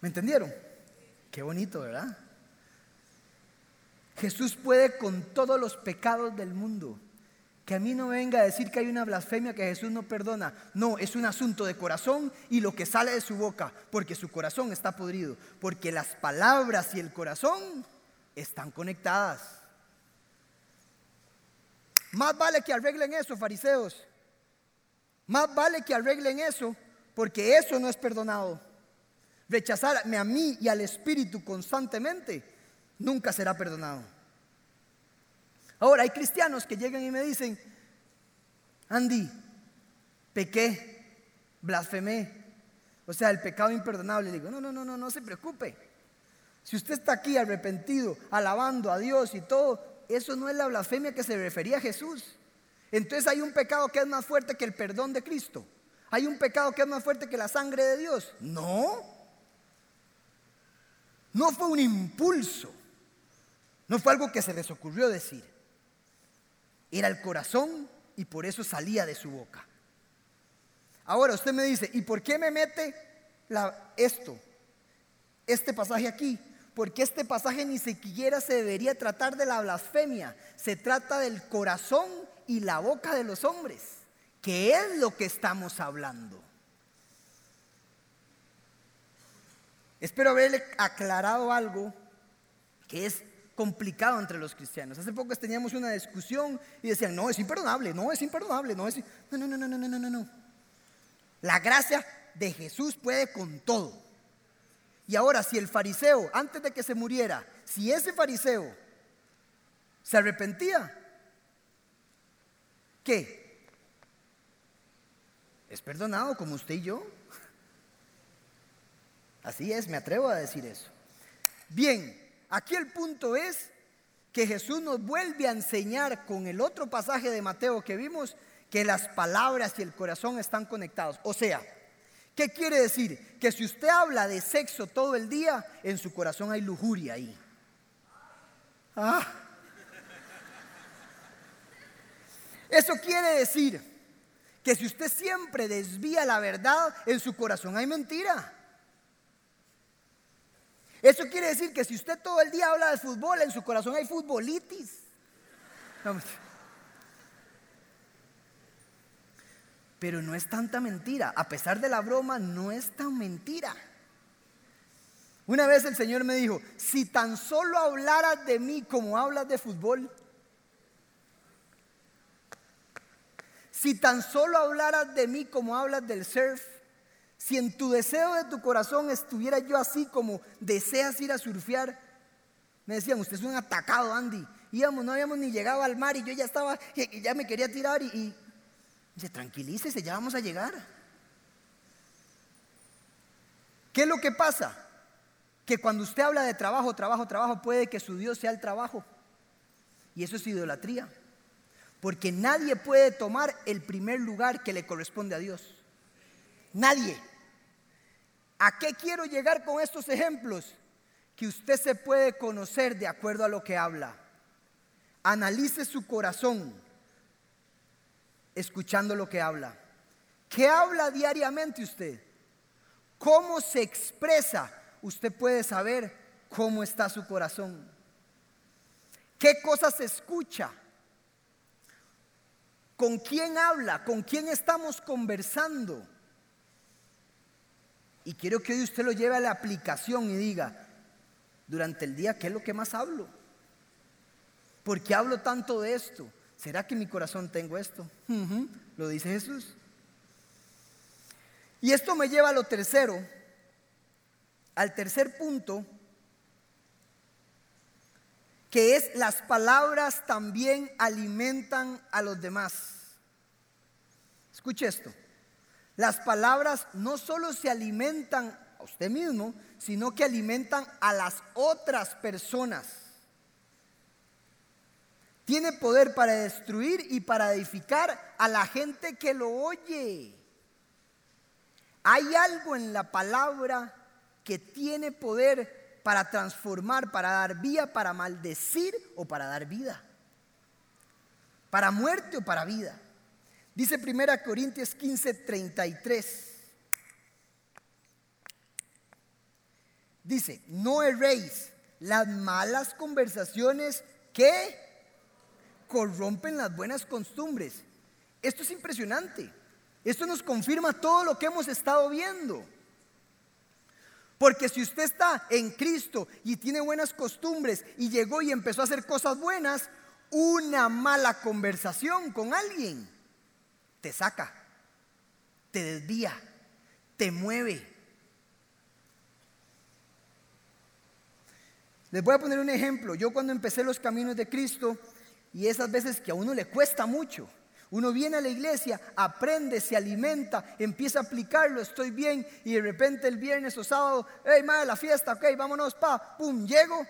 ¿Me 0.00 0.08
entendieron? 0.08 0.54
Qué 1.32 1.42
bonito, 1.42 1.80
¿verdad? 1.80 2.25
Jesús 4.16 4.56
puede 4.56 4.96
con 4.96 5.22
todos 5.34 5.60
los 5.60 5.76
pecados 5.76 6.34
del 6.36 6.54
mundo. 6.54 6.98
Que 7.64 7.74
a 7.74 7.80
mí 7.80 7.94
no 7.94 8.08
venga 8.08 8.40
a 8.40 8.44
decir 8.44 8.70
que 8.70 8.78
hay 8.78 8.86
una 8.86 9.04
blasfemia 9.04 9.52
que 9.52 9.64
Jesús 9.64 9.90
no 9.90 10.04
perdona. 10.04 10.54
No, 10.74 10.98
es 10.98 11.16
un 11.16 11.26
asunto 11.26 11.64
de 11.64 11.76
corazón 11.76 12.32
y 12.48 12.60
lo 12.60 12.74
que 12.74 12.86
sale 12.86 13.10
de 13.10 13.20
su 13.20 13.36
boca, 13.36 13.72
porque 13.90 14.14
su 14.14 14.30
corazón 14.30 14.72
está 14.72 14.92
podrido, 14.92 15.36
porque 15.60 15.90
las 15.90 16.06
palabras 16.06 16.94
y 16.94 17.00
el 17.00 17.12
corazón 17.12 17.84
están 18.36 18.70
conectadas. 18.70 19.40
Más 22.12 22.38
vale 22.38 22.62
que 22.62 22.72
arreglen 22.72 23.12
eso, 23.14 23.36
fariseos. 23.36 24.06
Más 25.26 25.52
vale 25.54 25.82
que 25.82 25.94
arreglen 25.94 26.38
eso, 26.38 26.74
porque 27.14 27.58
eso 27.58 27.80
no 27.80 27.88
es 27.88 27.96
perdonado. 27.96 28.60
Rechazarme 29.48 30.16
a 30.16 30.24
mí 30.24 30.56
y 30.60 30.68
al 30.68 30.80
Espíritu 30.80 31.44
constantemente 31.44 32.55
nunca 32.98 33.32
será 33.32 33.56
perdonado. 33.56 34.02
Ahora, 35.78 36.02
hay 36.02 36.10
cristianos 36.10 36.66
que 36.66 36.76
llegan 36.76 37.02
y 37.02 37.10
me 37.10 37.22
dicen, 37.22 37.58
Andy, 38.88 39.30
pequé, 40.32 40.96
blasfemé, 41.60 42.44
o 43.06 43.12
sea, 43.12 43.30
el 43.30 43.40
pecado 43.40 43.70
imperdonable. 43.70 44.30
Le 44.30 44.38
digo, 44.38 44.50
no, 44.50 44.60
no, 44.60 44.72
no, 44.72 44.84
no, 44.84 44.96
no 44.96 45.10
se 45.10 45.22
preocupe. 45.22 45.76
Si 46.62 46.76
usted 46.76 46.94
está 46.94 47.12
aquí 47.12 47.36
arrepentido, 47.36 48.16
alabando 48.30 48.90
a 48.90 48.98
Dios 48.98 49.34
y 49.34 49.40
todo, 49.40 50.04
eso 50.08 50.34
no 50.34 50.48
es 50.48 50.56
la 50.56 50.66
blasfemia 50.66 51.14
que 51.14 51.22
se 51.22 51.36
refería 51.36 51.76
a 51.76 51.80
Jesús. 51.80 52.24
Entonces 52.90 53.26
hay 53.26 53.40
un 53.40 53.52
pecado 53.52 53.88
que 53.88 54.00
es 54.00 54.06
más 54.06 54.24
fuerte 54.24 54.56
que 54.56 54.64
el 54.64 54.74
perdón 54.74 55.12
de 55.12 55.22
Cristo. 55.22 55.64
Hay 56.10 56.26
un 56.26 56.38
pecado 56.38 56.72
que 56.72 56.82
es 56.82 56.88
más 56.88 57.04
fuerte 57.04 57.28
que 57.28 57.36
la 57.36 57.48
sangre 57.48 57.84
de 57.84 57.96
Dios. 57.98 58.32
No. 58.40 59.02
No 61.32 61.50
fue 61.52 61.68
un 61.68 61.78
impulso. 61.78 62.72
No 63.88 63.98
fue 63.98 64.12
algo 64.12 64.32
que 64.32 64.42
se 64.42 64.54
les 64.54 64.70
ocurrió 64.70 65.08
decir. 65.08 65.44
Era 66.90 67.08
el 67.08 67.20
corazón 67.20 67.88
y 68.16 68.24
por 68.24 68.46
eso 68.46 68.64
salía 68.64 69.06
de 69.06 69.14
su 69.14 69.30
boca. 69.30 69.66
Ahora 71.04 71.34
usted 71.34 71.52
me 71.52 71.62
dice, 71.62 71.88
¿y 71.92 72.02
por 72.02 72.22
qué 72.22 72.38
me 72.38 72.50
mete 72.50 72.94
esto? 73.96 74.38
Este 75.46 75.72
pasaje 75.72 76.08
aquí. 76.08 76.38
Porque 76.74 77.02
este 77.02 77.24
pasaje 77.24 77.64
ni 77.64 77.78
siquiera 77.78 78.40
se 78.40 78.54
debería 78.54 78.98
tratar 78.98 79.36
de 79.36 79.46
la 79.46 79.60
blasfemia. 79.62 80.36
Se 80.56 80.76
trata 80.76 81.18
del 81.20 81.42
corazón 81.44 82.06
y 82.46 82.60
la 82.60 82.80
boca 82.80 83.14
de 83.14 83.24
los 83.24 83.44
hombres. 83.44 83.82
Que 84.42 84.74
es 84.74 84.98
lo 84.98 85.16
que 85.16 85.24
estamos 85.24 85.80
hablando. 85.80 86.42
Espero 90.00 90.30
haberle 90.30 90.62
aclarado 90.76 91.50
algo 91.50 91.94
que 92.88 93.06
es 93.06 93.22
complicado 93.56 94.20
entre 94.20 94.38
los 94.38 94.54
cristianos. 94.54 94.98
Hace 94.98 95.12
poco 95.12 95.34
teníamos 95.34 95.72
una 95.72 95.90
discusión 95.90 96.60
y 96.82 96.90
decían, 96.90 97.16
no, 97.16 97.28
es 97.28 97.38
imperdonable, 97.38 97.92
no, 97.92 98.12
es 98.12 98.22
imperdonable, 98.22 98.76
no 98.76 98.86
es... 98.86 98.98
No, 99.30 99.38
no, 99.38 99.48
no, 99.48 99.56
no, 99.56 99.66
no, 99.66 99.88
no, 99.88 99.98
no, 99.98 100.10
no. 100.10 100.30
La 101.40 101.58
gracia 101.58 102.06
de 102.34 102.52
Jesús 102.52 102.94
puede 102.94 103.32
con 103.32 103.58
todo. 103.60 104.00
Y 105.08 105.16
ahora, 105.16 105.42
si 105.42 105.56
el 105.56 105.68
fariseo, 105.68 106.30
antes 106.32 106.62
de 106.62 106.70
que 106.70 106.82
se 106.82 106.94
muriera, 106.94 107.46
si 107.64 107.90
ese 107.90 108.12
fariseo 108.12 108.76
se 110.02 110.18
arrepentía, 110.18 110.92
¿qué? 113.02 113.66
Es 115.70 115.80
perdonado 115.80 116.36
como 116.36 116.54
usted 116.54 116.74
y 116.74 116.82
yo. 116.82 117.06
Así 119.42 119.72
es, 119.72 119.88
me 119.88 119.96
atrevo 119.96 120.28
a 120.28 120.36
decir 120.36 120.66
eso. 120.66 120.88
Bien, 121.68 122.25
aquí 122.48 122.74
el 122.74 122.92
punto 122.92 123.36
es 123.36 123.70
que 124.32 124.46
Jesús 124.46 124.82
nos 124.82 125.00
vuelve 125.00 125.48
a 125.48 125.52
enseñar 125.52 126.26
con 126.26 126.46
el 126.46 126.60
otro 126.60 126.88
pasaje 126.88 127.30
de 127.30 127.40
Mateo 127.40 127.82
que 127.82 127.96
vimos 127.96 128.36
que 128.70 128.84
las 128.84 129.08
palabras 129.08 129.74
y 129.78 129.82
el 129.82 129.94
corazón 129.94 130.38
están 130.38 130.66
conectados. 130.66 131.18
O 131.22 131.32
sea, 131.32 131.62
¿qué 132.34 132.50
quiere 132.50 132.80
decir? 132.80 133.38
Que 133.40 133.50
si 133.52 133.64
usted 133.64 133.88
habla 133.88 134.28
de 134.28 134.40
sexo 134.40 134.86
todo 134.86 135.14
el 135.14 135.28
día, 135.28 135.64
en 135.82 135.96
su 135.96 136.12
corazón 136.12 136.52
hay 136.52 136.60
lujuria 136.60 137.14
ahí. 137.14 137.38
Ah. 138.94 139.26
Eso 142.68 142.94
quiere 143.02 143.38
decir 143.38 143.80
que 144.62 144.74
si 144.74 144.84
usted 144.84 145.08
siempre 145.08 145.68
desvía 145.68 146.24
la 146.24 146.40
verdad, 146.40 146.94
en 147.06 147.20
su 147.20 147.34
corazón 147.36 147.76
hay 147.76 147.86
mentira. 147.86 148.52
Eso 151.02 151.24
quiere 151.30 151.48
decir 151.48 151.72
que 151.72 151.84
si 151.84 151.94
usted 151.94 152.18
todo 152.20 152.40
el 152.40 152.50
día 152.50 152.70
habla 152.70 152.90
de 152.90 152.98
fútbol, 152.98 153.42
en 153.42 153.50
su 153.50 153.62
corazón 153.62 153.94
hay 153.94 154.06
futbolitis. 154.06 155.00
Pero 159.98 160.22
no 160.22 160.34
es 160.34 160.48
tanta 160.48 160.80
mentira. 160.80 161.32
A 161.36 161.48
pesar 161.48 161.80
de 161.80 161.88
la 161.88 162.00
broma, 162.00 162.38
no 162.38 162.70
es 162.70 162.94
tan 162.96 163.16
mentira. 163.16 163.74
Una 165.46 165.66
vez 165.66 165.84
el 165.84 165.94
Señor 165.94 166.24
me 166.24 166.34
dijo, 166.34 166.60
si 166.76 167.04
tan 167.04 167.36
solo 167.36 167.78
hablaras 167.78 168.44
de 168.46 168.58
mí 168.58 168.82
como 168.82 169.16
hablas 169.16 169.46
de 169.48 169.58
fútbol, 169.58 170.10
si 173.70 173.94
tan 173.94 174.22
solo 174.22 174.58
hablaras 174.58 175.14
de 175.14 175.28
mí 175.28 175.44
como 175.44 175.76
hablas 175.76 176.06
del 176.06 176.24
surf, 176.24 176.60
si 177.46 177.56
en 177.56 177.70
tu 177.76 177.90
deseo 177.90 178.34
de 178.34 178.44
tu 178.46 178.60
corazón 178.60 179.08
estuviera 179.08 179.60
yo 179.60 179.76
así 179.76 180.04
como 180.06 180.40
deseas 180.58 181.20
ir 181.20 181.30
a 181.30 181.38
surfear, 181.38 181.96
me 182.86 182.96
decían, 182.96 183.20
usted 183.20 183.36
es 183.36 183.44
un 183.44 183.54
atacado, 183.54 184.12
Andy. 184.12 184.44
Íbamos, 184.72 185.04
no 185.04 185.12
habíamos 185.12 185.38
ni 185.38 185.52
llegado 185.52 185.80
al 185.84 185.96
mar 185.96 186.16
y 186.16 186.24
yo 186.24 186.32
ya 186.32 186.44
estaba, 186.44 186.76
ya 187.22 187.34
me 187.34 187.46
quería 187.46 187.70
tirar 187.70 188.02
y, 188.02 188.06
y 188.06 188.34
dice, 189.14 189.28
tranquilícese, 189.28 190.02
ya 190.02 190.14
vamos 190.14 190.34
a 190.34 190.40
llegar. 190.40 190.74
¿Qué 193.92 194.02
es 194.02 194.08
lo 194.08 194.16
que 194.16 194.32
pasa? 194.32 194.76
Que 195.64 195.78
cuando 195.78 196.02
usted 196.02 196.24
habla 196.24 196.42
de 196.42 196.54
trabajo, 196.54 196.96
trabajo, 196.96 197.28
trabajo, 197.28 197.62
puede 197.62 197.86
que 197.86 198.00
su 198.00 198.18
Dios 198.18 198.38
sea 198.38 198.50
el 198.50 198.60
trabajo. 198.60 199.04
Y 200.16 200.24
eso 200.24 200.34
es 200.34 200.44
idolatría. 200.48 201.08
Porque 202.00 202.32
nadie 202.32 202.74
puede 202.74 203.12
tomar 203.12 203.56
el 203.66 203.82
primer 203.82 204.18
lugar 204.18 204.64
que 204.64 204.72
le 204.72 204.84
corresponde 204.84 205.36
a 205.36 205.38
Dios. 205.38 205.62
Nadie. 206.72 207.16
¿A 208.58 208.78
qué 208.78 208.94
quiero 208.94 209.24
llegar 209.24 209.64
con 209.64 209.80
estos 209.80 210.08
ejemplos? 210.08 210.74
Que 211.34 211.46
usted 211.46 211.78
se 211.78 211.94
puede 211.94 212.38
conocer 212.38 212.98
de 212.98 213.06
acuerdo 213.06 213.44
a 213.44 213.48
lo 213.48 213.62
que 213.62 213.76
habla. 213.76 214.16
Analice 215.22 215.84
su 215.84 216.06
corazón 216.06 216.74
escuchando 218.54 219.14
lo 219.14 219.28
que 219.28 219.40
habla. 219.40 219.76
¿Qué 220.48 220.66
habla 220.66 221.10
diariamente 221.10 221.82
usted? 221.82 222.20
¿Cómo 223.18 223.60
se 223.60 223.82
expresa? 223.82 224.72
Usted 225.02 225.32
puede 225.32 225.62
saber 225.62 226.16
cómo 226.48 226.82
está 226.82 227.08
su 227.08 227.26
corazón. 227.26 227.86
¿Qué 229.38 229.60
cosas 229.60 230.00
escucha? 230.00 230.72
¿Con 232.96 233.18
quién 233.18 233.58
habla? 233.58 234.02
¿Con 234.04 234.22
quién 234.22 234.48
estamos 234.48 235.00
conversando? 235.02 236.06
Y 238.26 238.34
quiero 238.34 238.58
que 238.58 238.72
hoy 238.72 238.82
usted 238.82 239.04
lo 239.04 239.12
lleve 239.12 239.36
a 239.36 239.40
la 239.40 239.52
aplicación 239.52 240.28
y 240.28 240.34
diga, 240.34 240.84
durante 241.68 242.04
el 242.04 242.16
día, 242.16 242.36
¿qué 242.36 242.48
es 242.48 242.52
lo 242.52 242.60
que 242.60 242.74
más 242.74 242.92
hablo? 242.92 243.28
¿Por 244.82 245.00
qué 245.00 245.14
hablo 245.14 245.42
tanto 245.42 245.80
de 245.80 245.94
esto? 245.94 246.28
¿Será 246.56 246.84
que 246.84 246.94
en 246.94 246.98
mi 246.98 247.06
corazón 247.06 247.52
tengo 247.52 247.78
esto? 247.78 248.04
Lo 248.96 249.06
dice 249.06 249.28
Jesús. 249.28 249.76
Y 251.80 251.92
esto 251.92 252.16
me 252.16 252.28
lleva 252.28 252.48
a 252.48 252.52
lo 252.52 252.64
tercero, 252.64 253.24
al 254.74 254.92
tercer 254.92 255.38
punto, 255.38 255.86
que 258.72 258.96
es 258.96 259.14
las 259.14 259.36
palabras 259.42 260.26
también 260.26 260.90
alimentan 260.98 262.04
a 262.10 262.22
los 262.22 262.40
demás. 262.40 263.18
Escuche 264.52 264.88
esto. 264.88 265.14
Las 265.96 266.18
palabras 266.20 266.86
no 266.92 267.16
solo 267.16 267.52
se 267.52 267.70
alimentan 267.70 268.58
a 268.78 268.82
usted 268.82 269.10
mismo, 269.10 269.54
sino 269.78 270.14
que 270.14 270.24
alimentan 270.24 270.86
a 271.00 271.12
las 271.14 271.42
otras 271.54 272.14
personas. 272.16 272.86
Tiene 275.46 275.72
poder 275.72 276.14
para 276.14 276.32
destruir 276.32 277.06
y 277.08 277.20
para 277.20 277.54
edificar 277.54 278.34
a 278.36 278.48
la 278.48 278.66
gente 278.66 279.16
que 279.16 279.32
lo 279.32 279.50
oye. 279.50 280.34
Hay 282.02 282.34
algo 282.34 282.76
en 282.76 282.92
la 282.92 283.10
palabra 283.10 283.94
que 284.44 284.58
tiene 284.58 285.12
poder 285.12 286.00
para 286.02 286.30
transformar, 286.30 287.10
para 287.10 287.30
dar 287.30 287.60
vía, 287.60 287.92
para 287.92 288.12
maldecir 288.12 288.94
o 289.16 289.24
para 289.24 289.46
dar 289.46 289.66
vida. 289.66 290.02
Para 291.70 291.90
muerte 291.90 292.36
o 292.36 292.42
para 292.42 292.64
vida. 292.64 293.00
Dice 293.76 293.96
1 294.02 294.42
Corintios 294.42 294.94
15, 294.94 295.34
33. 295.34 296.52
Dice, 300.24 300.62
no 300.68 301.02
erréis 301.02 301.68
las 302.00 302.26
malas 302.26 302.94
conversaciones 302.94 304.02
que 304.32 304.80
corrompen 305.88 306.56
las 306.56 306.74
buenas 306.74 307.04
costumbres. 307.04 307.82
Esto 308.40 308.62
es 308.62 308.70
impresionante. 308.70 309.52
Esto 310.02 310.26
nos 310.26 310.42
confirma 310.42 310.94
todo 310.94 311.24
lo 311.24 311.38
que 311.38 311.44
hemos 311.44 311.68
estado 311.68 312.08
viendo. 312.08 312.64
Porque 314.38 314.70
si 314.70 314.80
usted 314.80 315.02
está 315.02 315.46
en 315.50 315.70
Cristo 315.72 316.28
y 316.44 316.56
tiene 316.56 316.80
buenas 316.80 317.12
costumbres 317.12 317.84
y 317.98 318.08
llegó 318.08 318.40
y 318.40 318.52
empezó 318.52 318.80
a 318.80 318.84
hacer 318.84 319.04
cosas 319.04 319.38
buenas, 319.38 319.90
una 320.30 320.88
mala 320.88 321.42
conversación 321.42 322.32
con 322.32 322.54
alguien 322.54 323.15
te 324.06 324.12
saca, 324.12 324.52
te 325.72 325.82
desvía, 325.82 326.32
te 327.16 327.32
mueve. 327.32 327.84
Les 332.12 332.22
voy 332.22 332.36
a 332.36 332.38
poner 332.38 332.60
un 332.60 332.70
ejemplo. 332.70 333.16
Yo 333.16 333.32
cuando 333.32 333.52
empecé 333.52 333.82
los 333.82 333.98
caminos 333.98 334.36
de 334.36 334.48
Cristo 334.48 334.96
y 335.52 335.66
esas 335.66 335.90
veces 335.90 336.20
que 336.20 336.30
a 336.30 336.34
uno 336.34 336.54
le 336.54 336.66
cuesta 336.66 337.04
mucho, 337.04 337.50
uno 337.90 338.12
viene 338.12 338.36
a 338.36 338.40
la 338.40 338.48
iglesia, 338.48 339.00
aprende, 339.16 339.80
se 339.80 339.96
alimenta, 339.96 340.76
empieza 340.78 341.18
a 341.18 341.22
aplicarlo, 341.22 341.80
estoy 341.80 342.12
bien, 342.12 342.46
y 342.62 342.74
de 342.74 342.82
repente 342.82 343.26
el 343.26 343.38
viernes 343.38 343.76
o 343.76 343.82
sábado, 343.82 344.24
hey, 344.44 344.62
madre, 344.62 344.86
la 344.86 344.94
fiesta, 344.94 345.32
ok, 345.32 345.46
vámonos, 345.58 345.96
pa, 345.96 346.36
pum, 346.36 346.64
llego, 346.64 347.04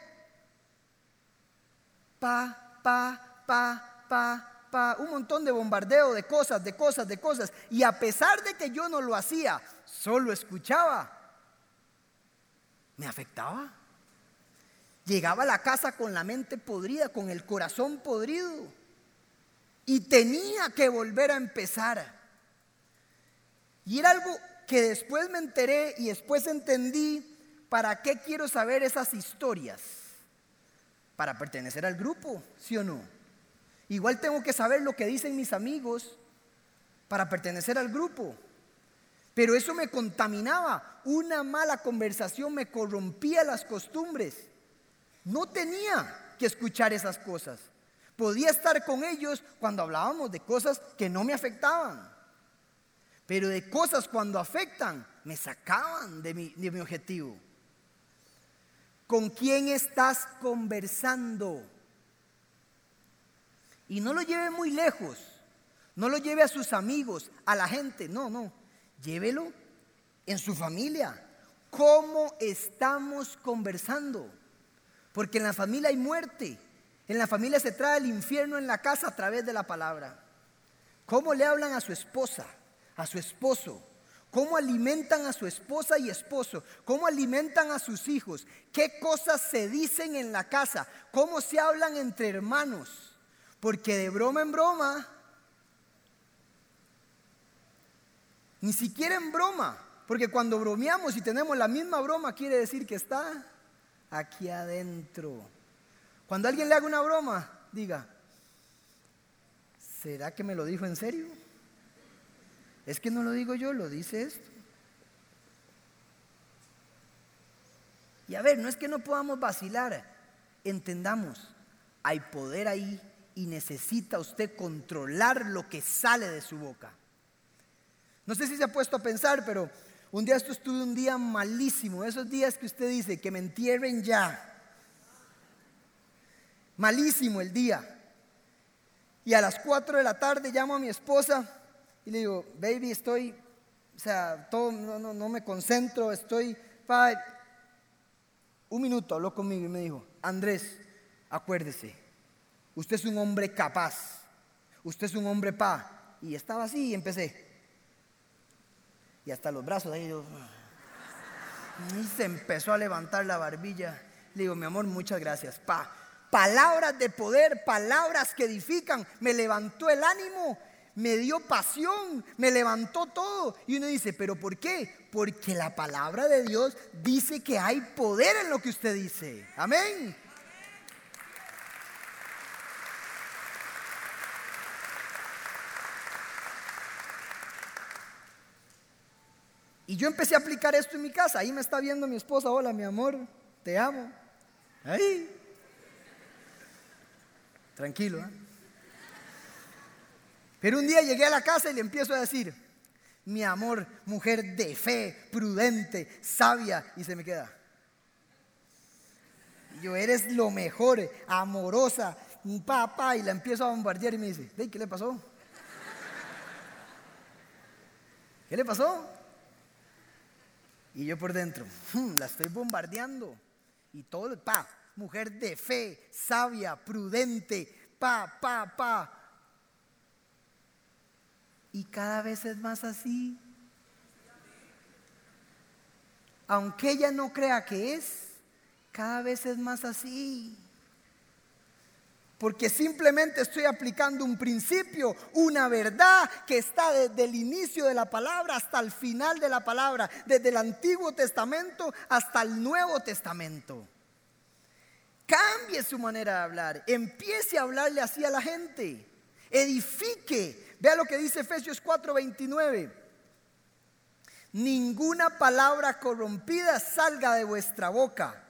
pa, 2.18 2.80
pa, 2.82 3.42
pa, 3.46 4.04
pa, 4.09 4.55
un 4.98 5.11
montón 5.11 5.44
de 5.44 5.52
bombardeo 5.52 6.12
de 6.12 6.24
cosas, 6.24 6.62
de 6.62 6.74
cosas, 6.74 7.09
de 7.09 7.18
cosas, 7.18 7.52
y 7.70 7.83
a 7.83 7.98
pesar 7.98 8.42
de 8.42 8.55
que 8.55 8.70
yo 8.70 8.88
no 8.88 9.00
lo 9.00 9.14
hacía, 9.14 9.62
solo 9.85 10.33
escuchaba, 10.33 11.11
me 12.96 13.07
afectaba. 13.07 13.72
Llegaba 15.05 15.44
a 15.44 15.46
la 15.46 15.62
casa 15.62 15.92
con 15.92 16.12
la 16.12 16.24
mente 16.24 16.59
podrida, 16.59 17.11
con 17.11 17.31
el 17.31 17.44
corazón 17.44 17.98
podrido 17.98 18.66
y 19.87 20.00
tenía 20.00 20.68
que 20.70 20.88
volver 20.88 21.31
a 21.31 21.37
empezar. 21.37 22.12
Y 23.85 24.00
era 24.00 24.11
algo 24.11 24.37
que 24.66 24.83
después 24.83 25.31
me 25.31 25.38
enteré 25.38 25.94
y 25.96 26.09
después 26.09 26.46
entendí 26.48 27.38
para 27.68 28.02
qué 28.02 28.18
quiero 28.18 28.48
saber 28.48 28.83
esas 28.83 29.14
historias. 29.14 29.81
Para 31.14 31.38
pertenecer 31.38 31.87
al 31.87 31.94
grupo, 31.94 32.42
¿sí 32.59 32.76
o 32.76 32.85
no? 32.85 33.00
Igual 33.88 34.20
tengo 34.20 34.42
que 34.42 34.53
saber 34.53 34.83
lo 34.83 34.94
que 34.94 35.07
dicen 35.07 35.37
mis 35.37 35.53
amigos 35.53 36.18
para 37.09 37.29
pertenecer 37.29 37.79
al 37.79 37.88
grupo. 37.88 38.35
Pero 39.35 39.55
eso 39.55 39.75
me 39.75 39.88
contaminaba. 39.88 41.01
Una 41.05 41.42
mala 41.42 41.79
conversación 41.79 42.55
me 42.55 42.70
corrompía 42.70 43.44
las 43.44 43.64
costumbres. 43.64 44.49
No 45.25 45.46
tenía 45.46 46.35
que 46.38 46.46
escuchar 46.46 46.92
esas 46.92 47.18
cosas. 47.18 47.61
Podía 48.16 48.51
estar 48.51 48.85
con 48.85 49.05
ellos 49.05 49.44
cuando 49.61 49.83
hablábamos 49.83 50.31
de 50.31 50.40
cosas 50.40 50.81
que 50.96 51.09
no 51.09 51.22
me 51.22 51.35
afectaban. 51.35 52.11
Pero 53.27 53.49
de 53.49 53.68
cosas 53.68 54.09
cuando 54.09 54.38
afectan, 54.38 55.07
me 55.25 55.37
sacaban 55.37 56.22
de 56.22 56.33
mi, 56.33 56.49
de 56.57 56.70
mi 56.70 56.81
objetivo. 56.81 57.37
¿Con 59.07 59.31
quién 59.31 59.68
estás 59.68 60.27
conversando? 60.40 61.62
Y 63.88 64.01
no 64.01 64.12
lo 64.12 64.22
lleve 64.22 64.51
muy 64.51 64.70
lejos. 64.70 65.18
No 65.94 66.09
lo 66.09 66.18
lleve 66.18 66.42
a 66.42 66.49
sus 66.49 66.72
amigos, 66.72 67.31
a 67.44 67.55
la 67.57 67.68
gente. 67.68 68.09
No, 68.09 68.29
no. 68.29 68.53
Llévelo 69.03 69.53
en 70.27 70.38
su 70.38 70.55
familia. 70.55 71.22
¿Cómo 71.70 72.35
estamos 72.40 73.37
conversando? 73.38 74.31
Porque 75.12 75.38
en 75.38 75.44
la 75.44 75.53
familia 75.53 75.88
hay 75.88 75.96
muerte. 75.96 76.59
En 77.09 77.18
la 77.18 77.27
familia 77.27 77.61
se 77.61 77.72
trae 77.72 77.99
el 77.99 78.07
infierno 78.07 78.59
en 78.59 78.66
la 78.66 78.79
casa 78.79 79.09
a 79.09 79.16
través 79.16 79.46
de 79.46 79.53
la 79.53 79.62
palabra. 79.62 80.22
¿Cómo 81.07 81.35
le 81.35 81.44
hablan 81.44 81.72
a 81.72 81.81
su 81.81 81.92
esposa, 81.92 82.44
a 82.96 83.07
su 83.07 83.18
esposo? 83.18 83.83
¿Cómo 84.31 84.57
alimentan 84.57 85.25
a 85.25 85.33
su 85.33 85.46
esposa 85.46 85.99
y 85.99 86.11
esposo? 86.11 86.64
¿Cómo 86.85 87.07
alimentan 87.07 87.70
a 87.70 87.79
sus 87.79 88.09
hijos? 88.09 88.46
¿Qué 88.72 88.99
cosas 88.99 89.40
se 89.40 89.68
dicen 89.68 90.16
en 90.16 90.33
la 90.33 90.44
casa? 90.44 90.87
¿Cómo 91.12 91.40
se 91.40 91.61
hablan 91.61 91.96
entre 91.96 92.29
hermanos? 92.29 93.05
Porque 93.60 93.96
de 93.96 94.10
broma 94.10 94.42
en 94.42 94.52
broma, 94.52 95.06
ni 98.60 98.72
siquiera 98.72 99.16
en 99.16 99.32
broma, 99.32 99.78
porque 100.06 100.28
cuando 100.28 100.58
bromeamos 100.58 101.16
y 101.16 101.20
tenemos 101.20 101.56
la 101.56 101.68
misma 101.68 102.00
broma 102.00 102.34
quiere 102.34 102.58
decir 102.58 102.86
que 102.86 102.94
está 102.94 103.44
aquí 104.10 104.48
adentro. 104.48 105.48
Cuando 106.26 106.48
alguien 106.48 106.68
le 106.68 106.74
haga 106.74 106.86
una 106.86 107.00
broma, 107.00 107.50
diga, 107.72 108.06
¿será 110.02 110.34
que 110.34 110.44
me 110.44 110.54
lo 110.54 110.64
dijo 110.64 110.84
en 110.84 110.96
serio? 110.96 111.26
Es 112.84 113.00
que 113.00 113.10
no 113.10 113.22
lo 113.22 113.32
digo 113.32 113.54
yo, 113.54 113.72
lo 113.72 113.88
dice 113.88 114.22
esto. 114.22 114.48
Y 118.28 118.34
a 118.34 118.42
ver, 118.42 118.58
no 118.58 118.68
es 118.68 118.76
que 118.76 118.88
no 118.88 118.98
podamos 119.00 119.38
vacilar, 119.38 120.04
entendamos, 120.64 121.48
hay 122.02 122.20
poder 122.20 122.66
ahí 122.66 123.00
y 123.37 123.46
necesita 123.46 124.18
usted 124.18 124.57
controlar 124.57 125.46
lo 125.46 125.68
que 125.68 125.83
sale 125.83 126.29
de 126.29 126.40
su 126.40 126.59
boca. 126.59 126.90
No 128.25 128.35
sé 128.35 128.49
si 128.49 128.57
se 128.57 128.64
ha 128.64 128.72
puesto 128.72 128.96
a 128.96 129.03
pensar, 129.03 129.44
pero 129.44 129.70
un 130.11 130.25
día 130.25 130.37
esto 130.37 130.53
estuve 130.53 130.83
un 130.83 130.94
día 130.94 131.18
malísimo, 131.18 132.03
esos 132.03 132.29
días 132.29 132.57
que 132.57 132.66
usted 132.66 132.88
dice 132.88 133.20
que 133.20 133.31
me 133.31 133.38
entierren 133.38 134.03
ya. 134.03 134.55
Malísimo 136.79 137.42
el 137.42 137.53
día. 137.53 137.92
Y 139.25 139.35
a 139.35 139.42
las 139.42 139.59
4 139.59 139.99
de 139.99 140.05
la 140.05 140.18
tarde 140.18 140.51
llamo 140.51 140.75
a 140.75 140.79
mi 140.79 140.88
esposa 140.88 141.62
y 142.07 142.11
le 142.11 142.18
digo, 142.18 142.46
baby, 142.59 142.90
estoy, 142.90 143.35
o 143.94 143.99
sea, 143.99 144.49
todo, 144.51 144.72
no, 144.72 145.12
no, 145.12 145.29
me 145.29 145.44
concentro, 145.44 146.11
estoy, 146.11 146.57
Un 148.70 148.83
minuto 148.83 149.14
habló 149.14 149.35
conmigo 149.35 149.66
y 149.66 149.68
me 149.68 149.81
dijo, 149.81 150.07
Andrés, 150.22 150.79
acuérdese, 151.29 152.05
usted 152.76 152.94
es 152.94 153.04
un 153.04 153.18
hombre 153.18 153.52
capaz, 153.52 154.20
usted 154.84 155.06
es 155.06 155.14
un 155.16 155.26
hombre 155.26 155.52
pa. 155.52 156.18
Y 156.22 156.36
estaba 156.36 156.64
así 156.64 156.90
y 156.90 156.94
empecé. 156.94 157.44
Y 159.24 159.32
hasta 159.32 159.50
los 159.50 159.64
brazos 159.64 159.92
ahí 159.92 160.08
yo, 160.08 160.24
y 162.00 162.04
se 162.04 162.24
empezó 162.24 162.72
a 162.72 162.78
levantar 162.78 163.26
la 163.26 163.36
barbilla. 163.36 164.00
Le 164.34 164.42
digo, 164.42 164.54
mi 164.54 164.66
amor, 164.66 164.86
muchas 164.86 165.18
gracias, 165.18 165.58
pa 165.58 165.92
palabras 166.30 166.98
de 166.98 167.10
poder, 167.10 167.64
palabras 167.64 168.34
que 168.34 168.44
edifican. 168.44 169.06
Me 169.20 169.32
levantó 169.32 169.88
el 169.88 170.02
ánimo, 170.02 170.58
me 170.94 171.16
dio 171.16 171.40
pasión, 171.40 172.24
me 172.36 172.50
levantó 172.50 173.06
todo. 173.06 173.56
Y 173.66 173.76
uno 173.76 173.86
dice, 173.86 174.12
¿pero 174.12 174.36
por 174.36 174.58
qué? 174.58 175.08
Porque 175.10 175.54
la 175.54 175.74
palabra 175.74 176.28
de 176.28 176.42
Dios 176.42 176.76
dice 177.02 177.42
que 177.42 177.58
hay 177.58 177.80
poder 177.80 178.36
en 178.44 178.50
lo 178.50 178.58
que 178.58 178.68
usted 178.68 178.94
dice. 178.94 179.46
Amén. 179.56 180.16
Y 189.96 189.98
yo 189.98 190.09
empecé 190.09 190.35
a 190.35 190.38
aplicar 190.38 190.74
esto 190.74 190.96
en 190.96 191.02
mi 191.02 191.11
casa. 191.11 191.38
Ahí 191.38 191.50
me 191.50 191.62
está 191.62 191.80
viendo 191.80 192.06
mi 192.06 192.16
esposa. 192.16 192.50
Hola, 192.50 192.70
mi 192.70 192.82
amor, 192.82 193.16
te 193.62 193.78
amo. 193.78 194.12
Ahí. 194.85 195.26
Tranquilo. 197.74 198.18
¿eh? 198.18 198.28
Pero 200.61 200.80
un 200.80 200.87
día 200.87 201.00
llegué 201.00 201.24
a 201.24 201.30
la 201.30 201.40
casa 201.40 201.70
y 201.70 201.72
le 201.72 201.80
empiezo 201.80 202.12
a 202.12 202.20
decir, 202.20 202.54
mi 203.24 203.42
amor, 203.42 203.87
mujer 204.04 204.54
de 204.54 204.76
fe, 204.76 205.28
prudente, 205.32 206.18
sabia, 206.20 206.92
y 206.98 207.02
se 207.02 207.16
me 207.16 207.24
queda. 207.24 207.50
Yo 209.80 209.96
eres 209.96 210.30
lo 210.30 210.50
mejor, 210.50 211.11
amorosa, 211.26 212.18
papá, 212.66 213.16
y 213.16 213.22
la 213.22 213.30
empiezo 213.30 213.64
a 213.64 213.70
bombardear 213.70 214.12
y 214.12 214.18
me 214.18 214.26
dice, 214.26 214.50
¿qué 214.70 214.78
le 214.78 214.87
pasó? 214.87 215.18
¿Qué 218.50 218.59
le 218.59 218.64
pasó? 218.66 219.15
Y 220.96 221.04
yo 221.04 221.18
por 221.18 221.35
dentro, 221.35 221.66
hmm, 221.92 222.16
la 222.16 222.24
estoy 222.24 222.48
bombardeando. 222.48 223.37
Y 223.92 224.02
todo, 224.02 224.42
pa, 224.42 224.66
mujer 224.96 225.30
de 225.30 225.54
fe, 225.54 226.09
sabia, 226.11 226.74
prudente, 226.74 227.90
pa, 227.98 228.38
pa, 228.40 228.74
pa. 228.74 229.12
Y 231.70 231.85
cada 231.85 232.22
vez 232.22 232.46
es 232.46 232.56
más 232.56 232.82
así. 232.82 233.38
Aunque 236.46 236.92
ella 236.92 237.12
no 237.12 237.30
crea 237.30 237.62
que 237.66 237.92
es, 237.92 238.28
cada 238.90 239.20
vez 239.20 239.44
es 239.44 239.59
más 239.59 239.85
así. 239.85 240.56
Porque 242.38 242.68
simplemente 242.68 243.40
estoy 243.40 243.64
aplicando 243.64 244.25
un 244.25 244.37
principio, 244.37 245.16
una 245.33 245.68
verdad 245.68 246.29
que 246.46 246.59
está 246.59 246.92
desde 246.92 247.25
el 247.25 247.35
inicio 247.35 247.87
de 247.87 247.94
la 247.94 248.11
palabra 248.11 248.57
hasta 248.57 248.79
el 248.81 248.92
final 248.92 249.38
de 249.40 249.49
la 249.49 249.64
palabra, 249.64 250.11
desde 250.27 250.51
el 250.51 250.59
Antiguo 250.59 251.12
Testamento 251.12 251.92
hasta 252.11 252.42
el 252.42 252.62
Nuevo 252.62 253.01
Testamento. 253.01 253.88
Cambie 255.25 255.83
su 255.83 255.99
manera 255.99 256.35
de 256.35 256.44
hablar, 256.44 256.85
empiece 256.87 257.59
a 257.59 257.62
hablarle 257.62 258.03
así 258.03 258.22
a 258.25 258.31
la 258.31 258.42
gente, 258.42 259.09
edifique. 259.51 260.77
Vea 260.79 260.94
lo 260.94 261.07
que 261.07 261.16
dice 261.16 261.40
Efesios 261.40 261.83
4:29. 261.83 262.92
Ninguna 264.53 265.38
palabra 265.38 265.99
corrompida 265.99 266.81
salga 266.81 267.35
de 267.35 267.44
vuestra 267.44 267.88
boca 267.88 268.45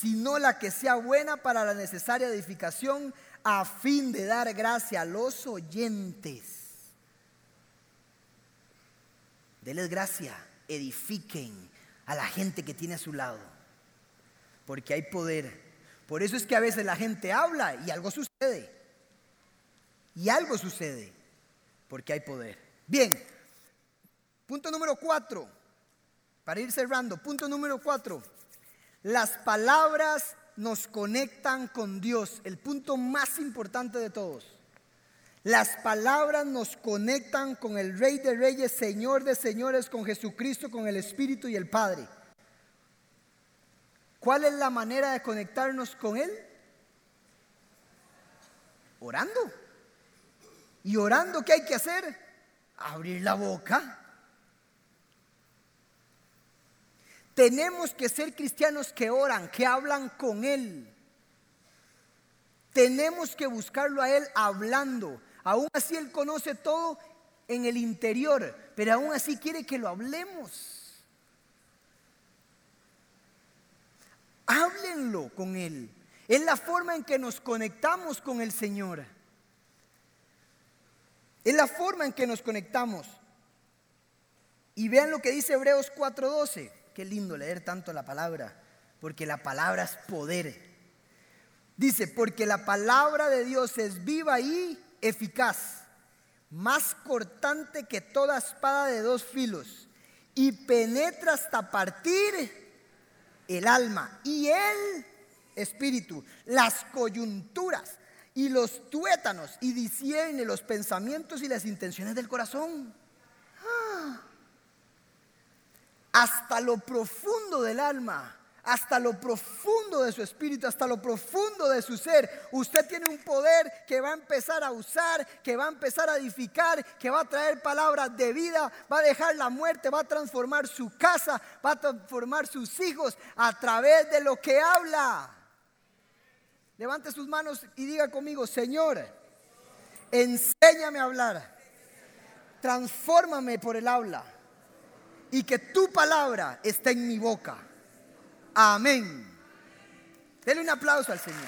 sino 0.00 0.38
la 0.38 0.58
que 0.58 0.70
sea 0.70 0.96
buena 0.96 1.36
para 1.36 1.64
la 1.64 1.74
necesaria 1.74 2.28
edificación 2.28 3.14
a 3.44 3.64
fin 3.64 4.10
de 4.10 4.24
dar 4.24 4.52
gracia 4.54 5.02
a 5.02 5.04
los 5.04 5.46
oyentes. 5.46 6.42
Deles 9.60 9.88
gracia, 9.88 10.36
edifiquen 10.68 11.70
a 12.06 12.14
la 12.14 12.26
gente 12.26 12.64
que 12.64 12.74
tiene 12.74 12.94
a 12.94 12.98
su 12.98 13.12
lado, 13.12 13.38
porque 14.66 14.94
hay 14.94 15.02
poder. 15.02 15.62
Por 16.08 16.22
eso 16.22 16.36
es 16.36 16.44
que 16.44 16.56
a 16.56 16.60
veces 16.60 16.84
la 16.84 16.96
gente 16.96 17.32
habla 17.32 17.76
y 17.86 17.90
algo 17.90 18.10
sucede. 18.10 18.70
Y 20.16 20.28
algo 20.28 20.58
sucede, 20.58 21.12
porque 21.88 22.12
hay 22.12 22.20
poder. 22.20 22.58
Bien, 22.86 23.22
punto 24.46 24.70
número 24.70 24.96
cuatro, 24.96 25.48
para 26.44 26.60
ir 26.60 26.70
cerrando, 26.72 27.16
punto 27.16 27.48
número 27.48 27.80
cuatro. 27.80 28.22
Las 29.04 29.32
palabras 29.32 30.34
nos 30.56 30.88
conectan 30.88 31.68
con 31.68 32.00
Dios, 32.00 32.40
el 32.42 32.56
punto 32.56 32.96
más 32.96 33.38
importante 33.38 33.98
de 33.98 34.08
todos. 34.08 34.46
Las 35.42 35.76
palabras 35.82 36.46
nos 36.46 36.78
conectan 36.78 37.54
con 37.56 37.76
el 37.76 37.98
Rey 37.98 38.18
de 38.18 38.34
Reyes, 38.34 38.72
Señor 38.72 39.22
de 39.22 39.34
Señores, 39.34 39.90
con 39.90 40.06
Jesucristo, 40.06 40.70
con 40.70 40.88
el 40.88 40.96
Espíritu 40.96 41.48
y 41.48 41.54
el 41.54 41.68
Padre. 41.68 42.08
¿Cuál 44.20 44.44
es 44.44 44.54
la 44.54 44.70
manera 44.70 45.12
de 45.12 45.20
conectarnos 45.20 45.94
con 45.96 46.16
Él? 46.16 46.30
Orando. 49.00 49.52
¿Y 50.82 50.96
orando 50.96 51.44
qué 51.44 51.52
hay 51.52 51.64
que 51.66 51.74
hacer? 51.74 52.18
Abrir 52.78 53.20
la 53.20 53.34
boca 53.34 54.03
Tenemos 57.34 57.92
que 57.94 58.08
ser 58.08 58.34
cristianos 58.34 58.92
que 58.92 59.10
oran, 59.10 59.50
que 59.50 59.66
hablan 59.66 60.08
con 60.10 60.44
Él. 60.44 60.88
Tenemos 62.72 63.34
que 63.34 63.46
buscarlo 63.46 64.00
a 64.00 64.10
Él 64.10 64.24
hablando. 64.34 65.20
Aún 65.42 65.68
así 65.72 65.96
Él 65.96 66.12
conoce 66.12 66.54
todo 66.54 66.98
en 67.48 67.64
el 67.64 67.76
interior, 67.76 68.56
pero 68.76 68.94
aún 68.94 69.12
así 69.12 69.36
quiere 69.36 69.64
que 69.64 69.78
lo 69.78 69.88
hablemos. 69.88 71.02
Háblenlo 74.46 75.30
con 75.34 75.56
Él. 75.56 75.90
Es 76.28 76.40
la 76.42 76.56
forma 76.56 76.94
en 76.94 77.04
que 77.04 77.18
nos 77.18 77.40
conectamos 77.40 78.20
con 78.20 78.40
el 78.40 78.52
Señor. 78.52 79.04
Es 81.42 81.54
la 81.54 81.66
forma 81.66 82.06
en 82.06 82.12
que 82.12 82.26
nos 82.26 82.42
conectamos. 82.42 83.06
Y 84.74 84.88
vean 84.88 85.10
lo 85.10 85.20
que 85.20 85.30
dice 85.30 85.52
Hebreos 85.52 85.92
4:12. 85.94 86.83
Qué 86.94 87.04
lindo 87.04 87.36
leer 87.36 87.64
tanto 87.64 87.92
la 87.92 88.04
palabra, 88.04 88.54
porque 89.00 89.26
la 89.26 89.42
palabra 89.42 89.82
es 89.82 89.96
poder. 90.08 90.74
Dice, 91.76 92.06
porque 92.06 92.46
la 92.46 92.64
palabra 92.64 93.28
de 93.28 93.44
Dios 93.44 93.78
es 93.78 94.04
viva 94.04 94.38
y 94.38 94.78
eficaz, 95.00 95.82
más 96.50 96.94
cortante 97.04 97.84
que 97.84 98.00
toda 98.00 98.38
espada 98.38 98.86
de 98.86 99.02
dos 99.02 99.24
filos, 99.24 99.88
y 100.36 100.52
penetra 100.52 101.32
hasta 101.32 101.70
partir 101.70 102.32
el 103.48 103.66
alma 103.66 104.20
y 104.22 104.46
el 104.46 105.04
espíritu, 105.56 106.24
las 106.46 106.84
coyunturas 106.92 107.98
y 108.34 108.48
los 108.50 108.88
tuétanos, 108.88 109.58
y 109.60 109.72
discierne 109.72 110.44
los 110.44 110.62
pensamientos 110.62 111.42
y 111.42 111.48
las 111.48 111.64
intenciones 111.64 112.14
del 112.14 112.28
corazón 112.28 112.94
hasta 116.14 116.60
lo 116.60 116.78
profundo 116.78 117.60
del 117.60 117.80
alma, 117.80 118.36
hasta 118.62 119.00
lo 119.00 119.20
profundo 119.20 120.02
de 120.02 120.12
su 120.12 120.22
espíritu, 120.22 120.68
hasta 120.68 120.86
lo 120.86 121.02
profundo 121.02 121.68
de 121.68 121.82
su 121.82 121.98
ser. 121.98 122.48
Usted 122.52 122.86
tiene 122.86 123.08
un 123.08 123.18
poder 123.18 123.84
que 123.84 124.00
va 124.00 124.10
a 124.10 124.14
empezar 124.14 124.62
a 124.62 124.70
usar, 124.70 125.26
que 125.42 125.56
va 125.56 125.64
a 125.64 125.68
empezar 125.68 126.08
a 126.08 126.16
edificar, 126.16 126.84
que 126.98 127.10
va 127.10 127.22
a 127.22 127.24
traer 127.24 127.60
palabras 127.60 128.16
de 128.16 128.32
vida, 128.32 128.72
va 128.90 128.98
a 128.98 129.02
dejar 129.02 129.34
la 129.34 129.50
muerte, 129.50 129.90
va 129.90 130.00
a 130.00 130.04
transformar 130.04 130.68
su 130.68 130.96
casa, 130.96 131.42
va 131.64 131.72
a 131.72 131.80
transformar 131.80 132.46
sus 132.46 132.78
hijos 132.78 133.18
a 133.34 133.58
través 133.58 134.08
de 134.12 134.20
lo 134.20 134.36
que 134.36 134.60
habla. 134.60 135.28
Levante 136.78 137.10
sus 137.10 137.26
manos 137.26 137.66
y 137.74 137.86
diga 137.86 138.08
conmigo, 138.08 138.46
Señor, 138.46 139.04
enséñame 140.12 141.00
a 141.00 141.04
hablar, 141.04 141.58
transfórmame 142.60 143.58
por 143.58 143.76
el 143.76 143.88
habla 143.88 144.33
y 145.34 145.42
que 145.42 145.58
tu 145.58 145.90
palabra 145.90 146.60
esté 146.62 146.92
en 146.92 147.08
mi 147.08 147.18
boca. 147.18 147.56
Amén. 148.54 149.26
Denle 150.44 150.62
un 150.62 150.70
aplauso 150.70 151.10
al 151.10 151.18
Señor. 151.18 151.40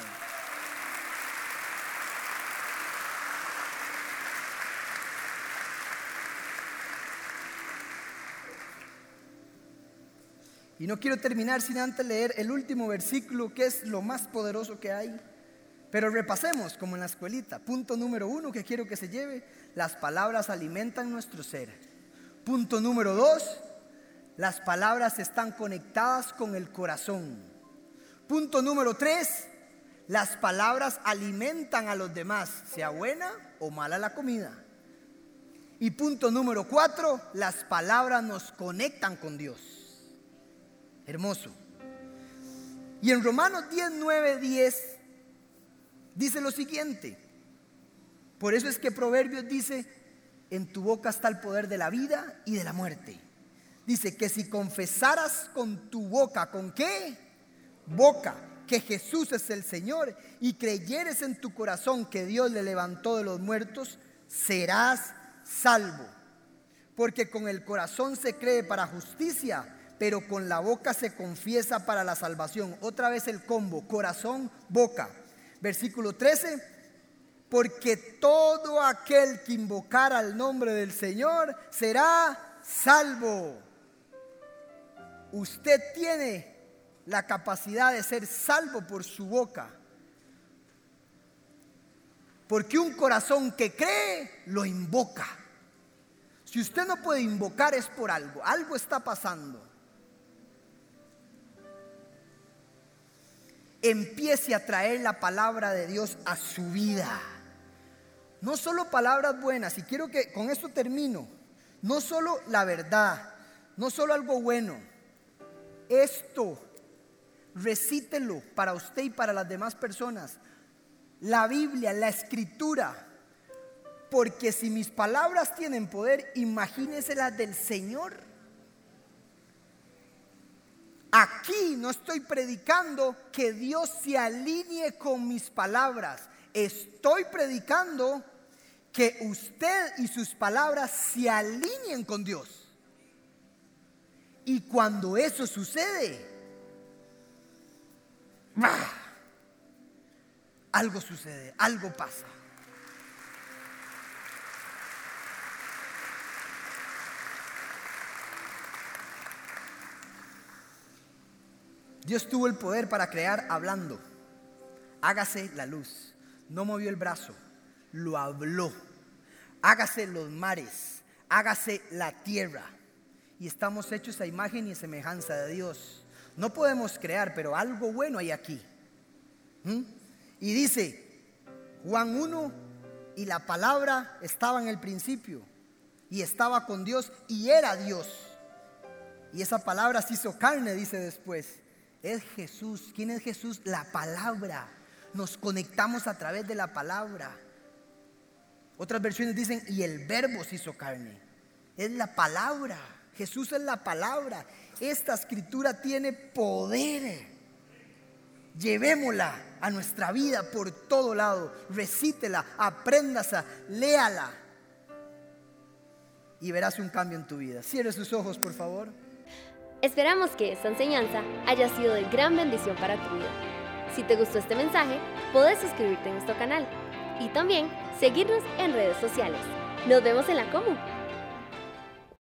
Y 10.80 10.88
no 10.88 10.98
quiero 10.98 11.18
terminar 11.18 11.62
sin 11.62 11.78
antes 11.78 12.04
leer 12.04 12.34
el 12.38 12.50
último 12.50 12.88
versículo 12.88 13.54
que 13.54 13.66
es 13.66 13.84
lo 13.84 14.02
más 14.02 14.22
poderoso 14.22 14.80
que 14.80 14.90
hay. 14.90 15.16
Pero 15.92 16.10
repasemos 16.10 16.76
como 16.76 16.96
en 16.96 17.00
la 17.00 17.06
escuelita. 17.06 17.60
Punto 17.60 17.96
número 17.96 18.26
uno 18.26 18.50
que 18.50 18.64
quiero 18.64 18.84
que 18.84 18.96
se 18.96 19.08
lleve. 19.08 19.44
Las 19.76 19.94
palabras 19.94 20.50
alimentan 20.50 21.08
nuestro 21.08 21.44
ser. 21.44 21.68
Punto 22.44 22.80
número 22.80 23.14
dos. 23.14 23.60
Las 24.36 24.60
palabras 24.60 25.18
están 25.18 25.52
conectadas 25.52 26.32
con 26.32 26.54
el 26.54 26.70
corazón. 26.70 27.42
Punto 28.28 28.60
número 28.60 28.94
tres, 28.94 29.46
las 30.08 30.36
palabras 30.36 31.00
alimentan 31.04 31.88
a 31.88 31.94
los 31.94 32.12
demás, 32.12 32.50
sea 32.70 32.90
buena 32.90 33.30
o 33.60 33.70
mala 33.70 33.98
la 33.98 34.14
comida. 34.14 34.52
Y 35.78 35.90
punto 35.92 36.30
número 36.30 36.68
cuatro, 36.68 37.20
las 37.32 37.64
palabras 37.64 38.22
nos 38.22 38.52
conectan 38.52 39.16
con 39.16 39.38
Dios. 39.38 39.58
Hermoso. 41.06 41.50
Y 43.00 43.12
en 43.12 43.22
Romanos 43.22 43.70
10, 43.70 43.92
9, 43.98 44.38
10 44.38 44.96
dice 46.14 46.40
lo 46.40 46.50
siguiente. 46.50 47.18
Por 48.38 48.54
eso 48.54 48.68
es 48.68 48.78
que 48.78 48.90
Proverbios 48.90 49.46
dice, 49.46 49.86
en 50.50 50.66
tu 50.72 50.82
boca 50.82 51.10
está 51.10 51.28
el 51.28 51.40
poder 51.40 51.68
de 51.68 51.78
la 51.78 51.90
vida 51.90 52.40
y 52.44 52.54
de 52.54 52.64
la 52.64 52.72
muerte. 52.72 53.25
Dice 53.86 54.16
que 54.16 54.28
si 54.28 54.48
confesaras 54.48 55.48
con 55.54 55.88
tu 55.90 56.08
boca, 56.08 56.50
¿con 56.50 56.72
qué? 56.72 57.16
Boca, 57.86 58.34
que 58.66 58.80
Jesús 58.80 59.30
es 59.30 59.48
el 59.50 59.62
Señor 59.62 60.16
y 60.40 60.54
creyeres 60.54 61.22
en 61.22 61.40
tu 61.40 61.54
corazón 61.54 62.04
que 62.04 62.26
Dios 62.26 62.50
le 62.50 62.64
levantó 62.64 63.16
de 63.16 63.22
los 63.22 63.38
muertos, 63.38 63.98
serás 64.26 65.12
salvo. 65.44 66.04
Porque 66.96 67.30
con 67.30 67.46
el 67.48 67.64
corazón 67.64 68.16
se 68.16 68.34
cree 68.34 68.64
para 68.64 68.88
justicia, 68.88 69.72
pero 69.98 70.26
con 70.26 70.48
la 70.48 70.58
boca 70.58 70.92
se 70.92 71.14
confiesa 71.14 71.86
para 71.86 72.02
la 72.02 72.16
salvación. 72.16 72.76
Otra 72.80 73.08
vez 73.08 73.28
el 73.28 73.44
combo, 73.44 73.86
corazón, 73.86 74.50
boca. 74.68 75.08
Versículo 75.60 76.14
13, 76.14 76.60
porque 77.48 77.96
todo 77.96 78.82
aquel 78.82 79.42
que 79.42 79.52
invocara 79.52 80.20
el 80.20 80.36
nombre 80.36 80.72
del 80.72 80.92
Señor 80.92 81.54
será 81.70 82.58
salvo. 82.62 83.65
Usted 85.36 85.92
tiene 85.92 86.56
la 87.04 87.26
capacidad 87.26 87.92
de 87.92 88.02
ser 88.02 88.26
salvo 88.26 88.80
por 88.86 89.04
su 89.04 89.26
boca. 89.26 89.68
Porque 92.48 92.78
un 92.78 92.94
corazón 92.94 93.52
que 93.52 93.76
cree 93.76 94.44
lo 94.46 94.64
invoca. 94.64 95.26
Si 96.42 96.58
usted 96.58 96.86
no 96.86 97.02
puede 97.02 97.20
invocar 97.20 97.74
es 97.74 97.86
por 97.86 98.10
algo, 98.10 98.42
algo 98.42 98.76
está 98.76 99.00
pasando. 99.00 99.62
Empiece 103.82 104.54
a 104.54 104.64
traer 104.64 105.00
la 105.00 105.20
palabra 105.20 105.72
de 105.72 105.86
Dios 105.86 106.16
a 106.24 106.34
su 106.36 106.70
vida. 106.70 107.20
No 108.40 108.56
solo 108.56 108.90
palabras 108.90 109.38
buenas, 109.38 109.76
y 109.76 109.82
quiero 109.82 110.08
que 110.08 110.32
con 110.32 110.48
esto 110.48 110.70
termino. 110.70 111.28
No 111.82 112.00
solo 112.00 112.40
la 112.48 112.64
verdad, 112.64 113.34
no 113.76 113.90
solo 113.90 114.14
algo 114.14 114.40
bueno 114.40 114.95
esto, 115.88 116.58
recítelo 117.54 118.42
para 118.54 118.74
usted 118.74 119.04
y 119.04 119.10
para 119.10 119.32
las 119.32 119.48
demás 119.48 119.74
personas. 119.74 120.38
la 121.20 121.46
Biblia, 121.46 121.92
la 121.94 122.08
escritura. 122.08 123.06
Porque 124.10 124.52
si 124.52 124.70
mis 124.70 124.88
palabras 124.88 125.54
tienen 125.56 125.88
poder, 125.88 126.30
imagínense 126.34 127.14
las 127.14 127.36
del 127.36 127.54
Señor. 127.54 128.14
Aquí 131.10 131.76
no 131.76 131.90
estoy 131.90 132.20
predicando 132.20 133.16
que 133.32 133.52
Dios 133.52 133.90
se 134.04 134.18
alinee 134.18 134.98
con 134.98 135.26
mis 135.26 135.50
palabras. 135.50 136.28
Estoy 136.52 137.24
predicando 137.24 138.22
que 138.92 139.18
usted 139.22 139.92
y 139.98 140.08
sus 140.08 140.34
palabras 140.34 140.90
se 140.90 141.28
alineen 141.28 142.04
con 142.04 142.22
Dios. 142.22 142.65
Y 144.48 144.60
cuando 144.60 145.16
eso 145.16 145.44
sucede, 145.44 146.24
algo 150.70 151.00
sucede, 151.00 151.52
algo 151.58 151.92
pasa. 151.92 152.26
Dios 162.04 162.28
tuvo 162.28 162.46
el 162.46 162.54
poder 162.54 162.88
para 162.88 163.10
crear 163.10 163.48
hablando. 163.50 164.00
Hágase 165.02 165.50
la 165.56 165.66
luz. 165.66 166.14
No 166.48 166.64
movió 166.64 166.88
el 166.88 166.94
brazo, 166.94 167.34
lo 167.90 168.16
habló. 168.16 168.72
Hágase 169.60 170.06
los 170.06 170.30
mares, 170.30 171.02
hágase 171.28 171.82
la 171.90 172.12
tierra. 172.22 172.75
Y 173.38 173.46
estamos 173.46 173.90
hechos 173.92 174.20
a 174.20 174.26
imagen 174.26 174.68
y 174.68 174.74
semejanza 174.74 175.34
de 175.34 175.54
Dios. 175.54 176.04
No 176.36 176.52
podemos 176.52 176.98
crear, 176.98 177.34
pero 177.34 177.56
algo 177.56 177.92
bueno 177.92 178.18
hay 178.18 178.30
aquí. 178.30 178.60
¿Mm? 179.64 179.82
Y 180.40 180.54
dice 180.54 181.04
Juan 181.84 182.16
1, 182.16 182.52
y 183.16 183.24
la 183.24 183.46
palabra 183.46 184.18
estaba 184.20 184.60
en 184.60 184.68
el 184.68 184.78
principio, 184.78 185.42
y 186.10 186.22
estaba 186.22 186.66
con 186.66 186.84
Dios, 186.84 187.12
y 187.28 187.50
era 187.50 187.76
Dios. 187.76 188.08
Y 189.32 189.42
esa 189.42 189.64
palabra 189.64 190.02
se 190.02 190.14
hizo 190.14 190.38
carne, 190.38 190.74
dice 190.74 190.98
después 190.98 191.60
es 192.06 192.22
Jesús. 192.36 192.92
¿Quién 192.94 193.10
es 193.10 193.22
Jesús? 193.22 193.60
La 193.64 193.84
palabra. 193.84 194.68
Nos 195.12 195.36
conectamos 195.36 196.06
a 196.06 196.16
través 196.16 196.46
de 196.46 196.54
la 196.54 196.72
palabra. 196.72 197.36
Otras 198.78 199.00
versiones 199.00 199.34
dicen, 199.34 199.62
y 199.68 199.82
el 199.82 200.06
verbo 200.06 200.44
se 200.44 200.56
hizo 200.56 200.76
carne. 200.76 201.18
Es 201.76 201.90
la 201.90 202.14
palabra. 202.14 202.78
Jesús 203.16 203.52
es 203.52 203.60
la 203.60 203.82
palabra. 203.82 204.44
Esta 204.80 205.14
escritura 205.14 205.80
tiene 205.80 206.12
poder. 206.12 207.26
Llevémosla 208.58 209.34
a 209.60 209.70
nuestra 209.70 210.12
vida 210.12 210.50
por 210.50 210.70
todo 210.70 211.14
lado. 211.14 211.52
Recítela, 211.70 212.44
apréndasa, 212.58 213.44
léala. 213.68 214.30
Y 216.40 216.52
verás 216.52 216.78
un 216.78 216.90
cambio 216.90 217.18
en 217.18 217.26
tu 217.26 217.38
vida. 217.38 217.62
Cierre 217.62 217.92
sus 217.92 218.12
ojos, 218.12 218.38
por 218.38 218.52
favor. 218.52 218.88
Esperamos 219.82 220.30
que 220.32 220.52
esta 220.52 220.68
enseñanza 220.68 221.22
haya 221.46 221.68
sido 221.76 221.94
de 221.94 222.04
gran 222.04 222.36
bendición 222.36 222.76
para 222.76 222.96
tu 222.96 223.14
vida. 223.14 223.30
Si 223.94 224.02
te 224.02 224.16
gustó 224.16 224.38
este 224.38 224.56
mensaje, 224.56 224.98
puedes 225.32 225.58
suscribirte 225.58 226.08
a 226.08 226.12
nuestro 226.12 226.36
canal 226.38 226.66
y 227.20 227.28
también 227.28 227.70
seguirnos 227.98 228.42
en 228.58 228.72
redes 228.72 228.96
sociales. 228.98 229.40
Nos 229.86 230.02
vemos 230.02 230.28
en 230.28 230.36
la 230.36 230.50
Comu. 230.50 230.76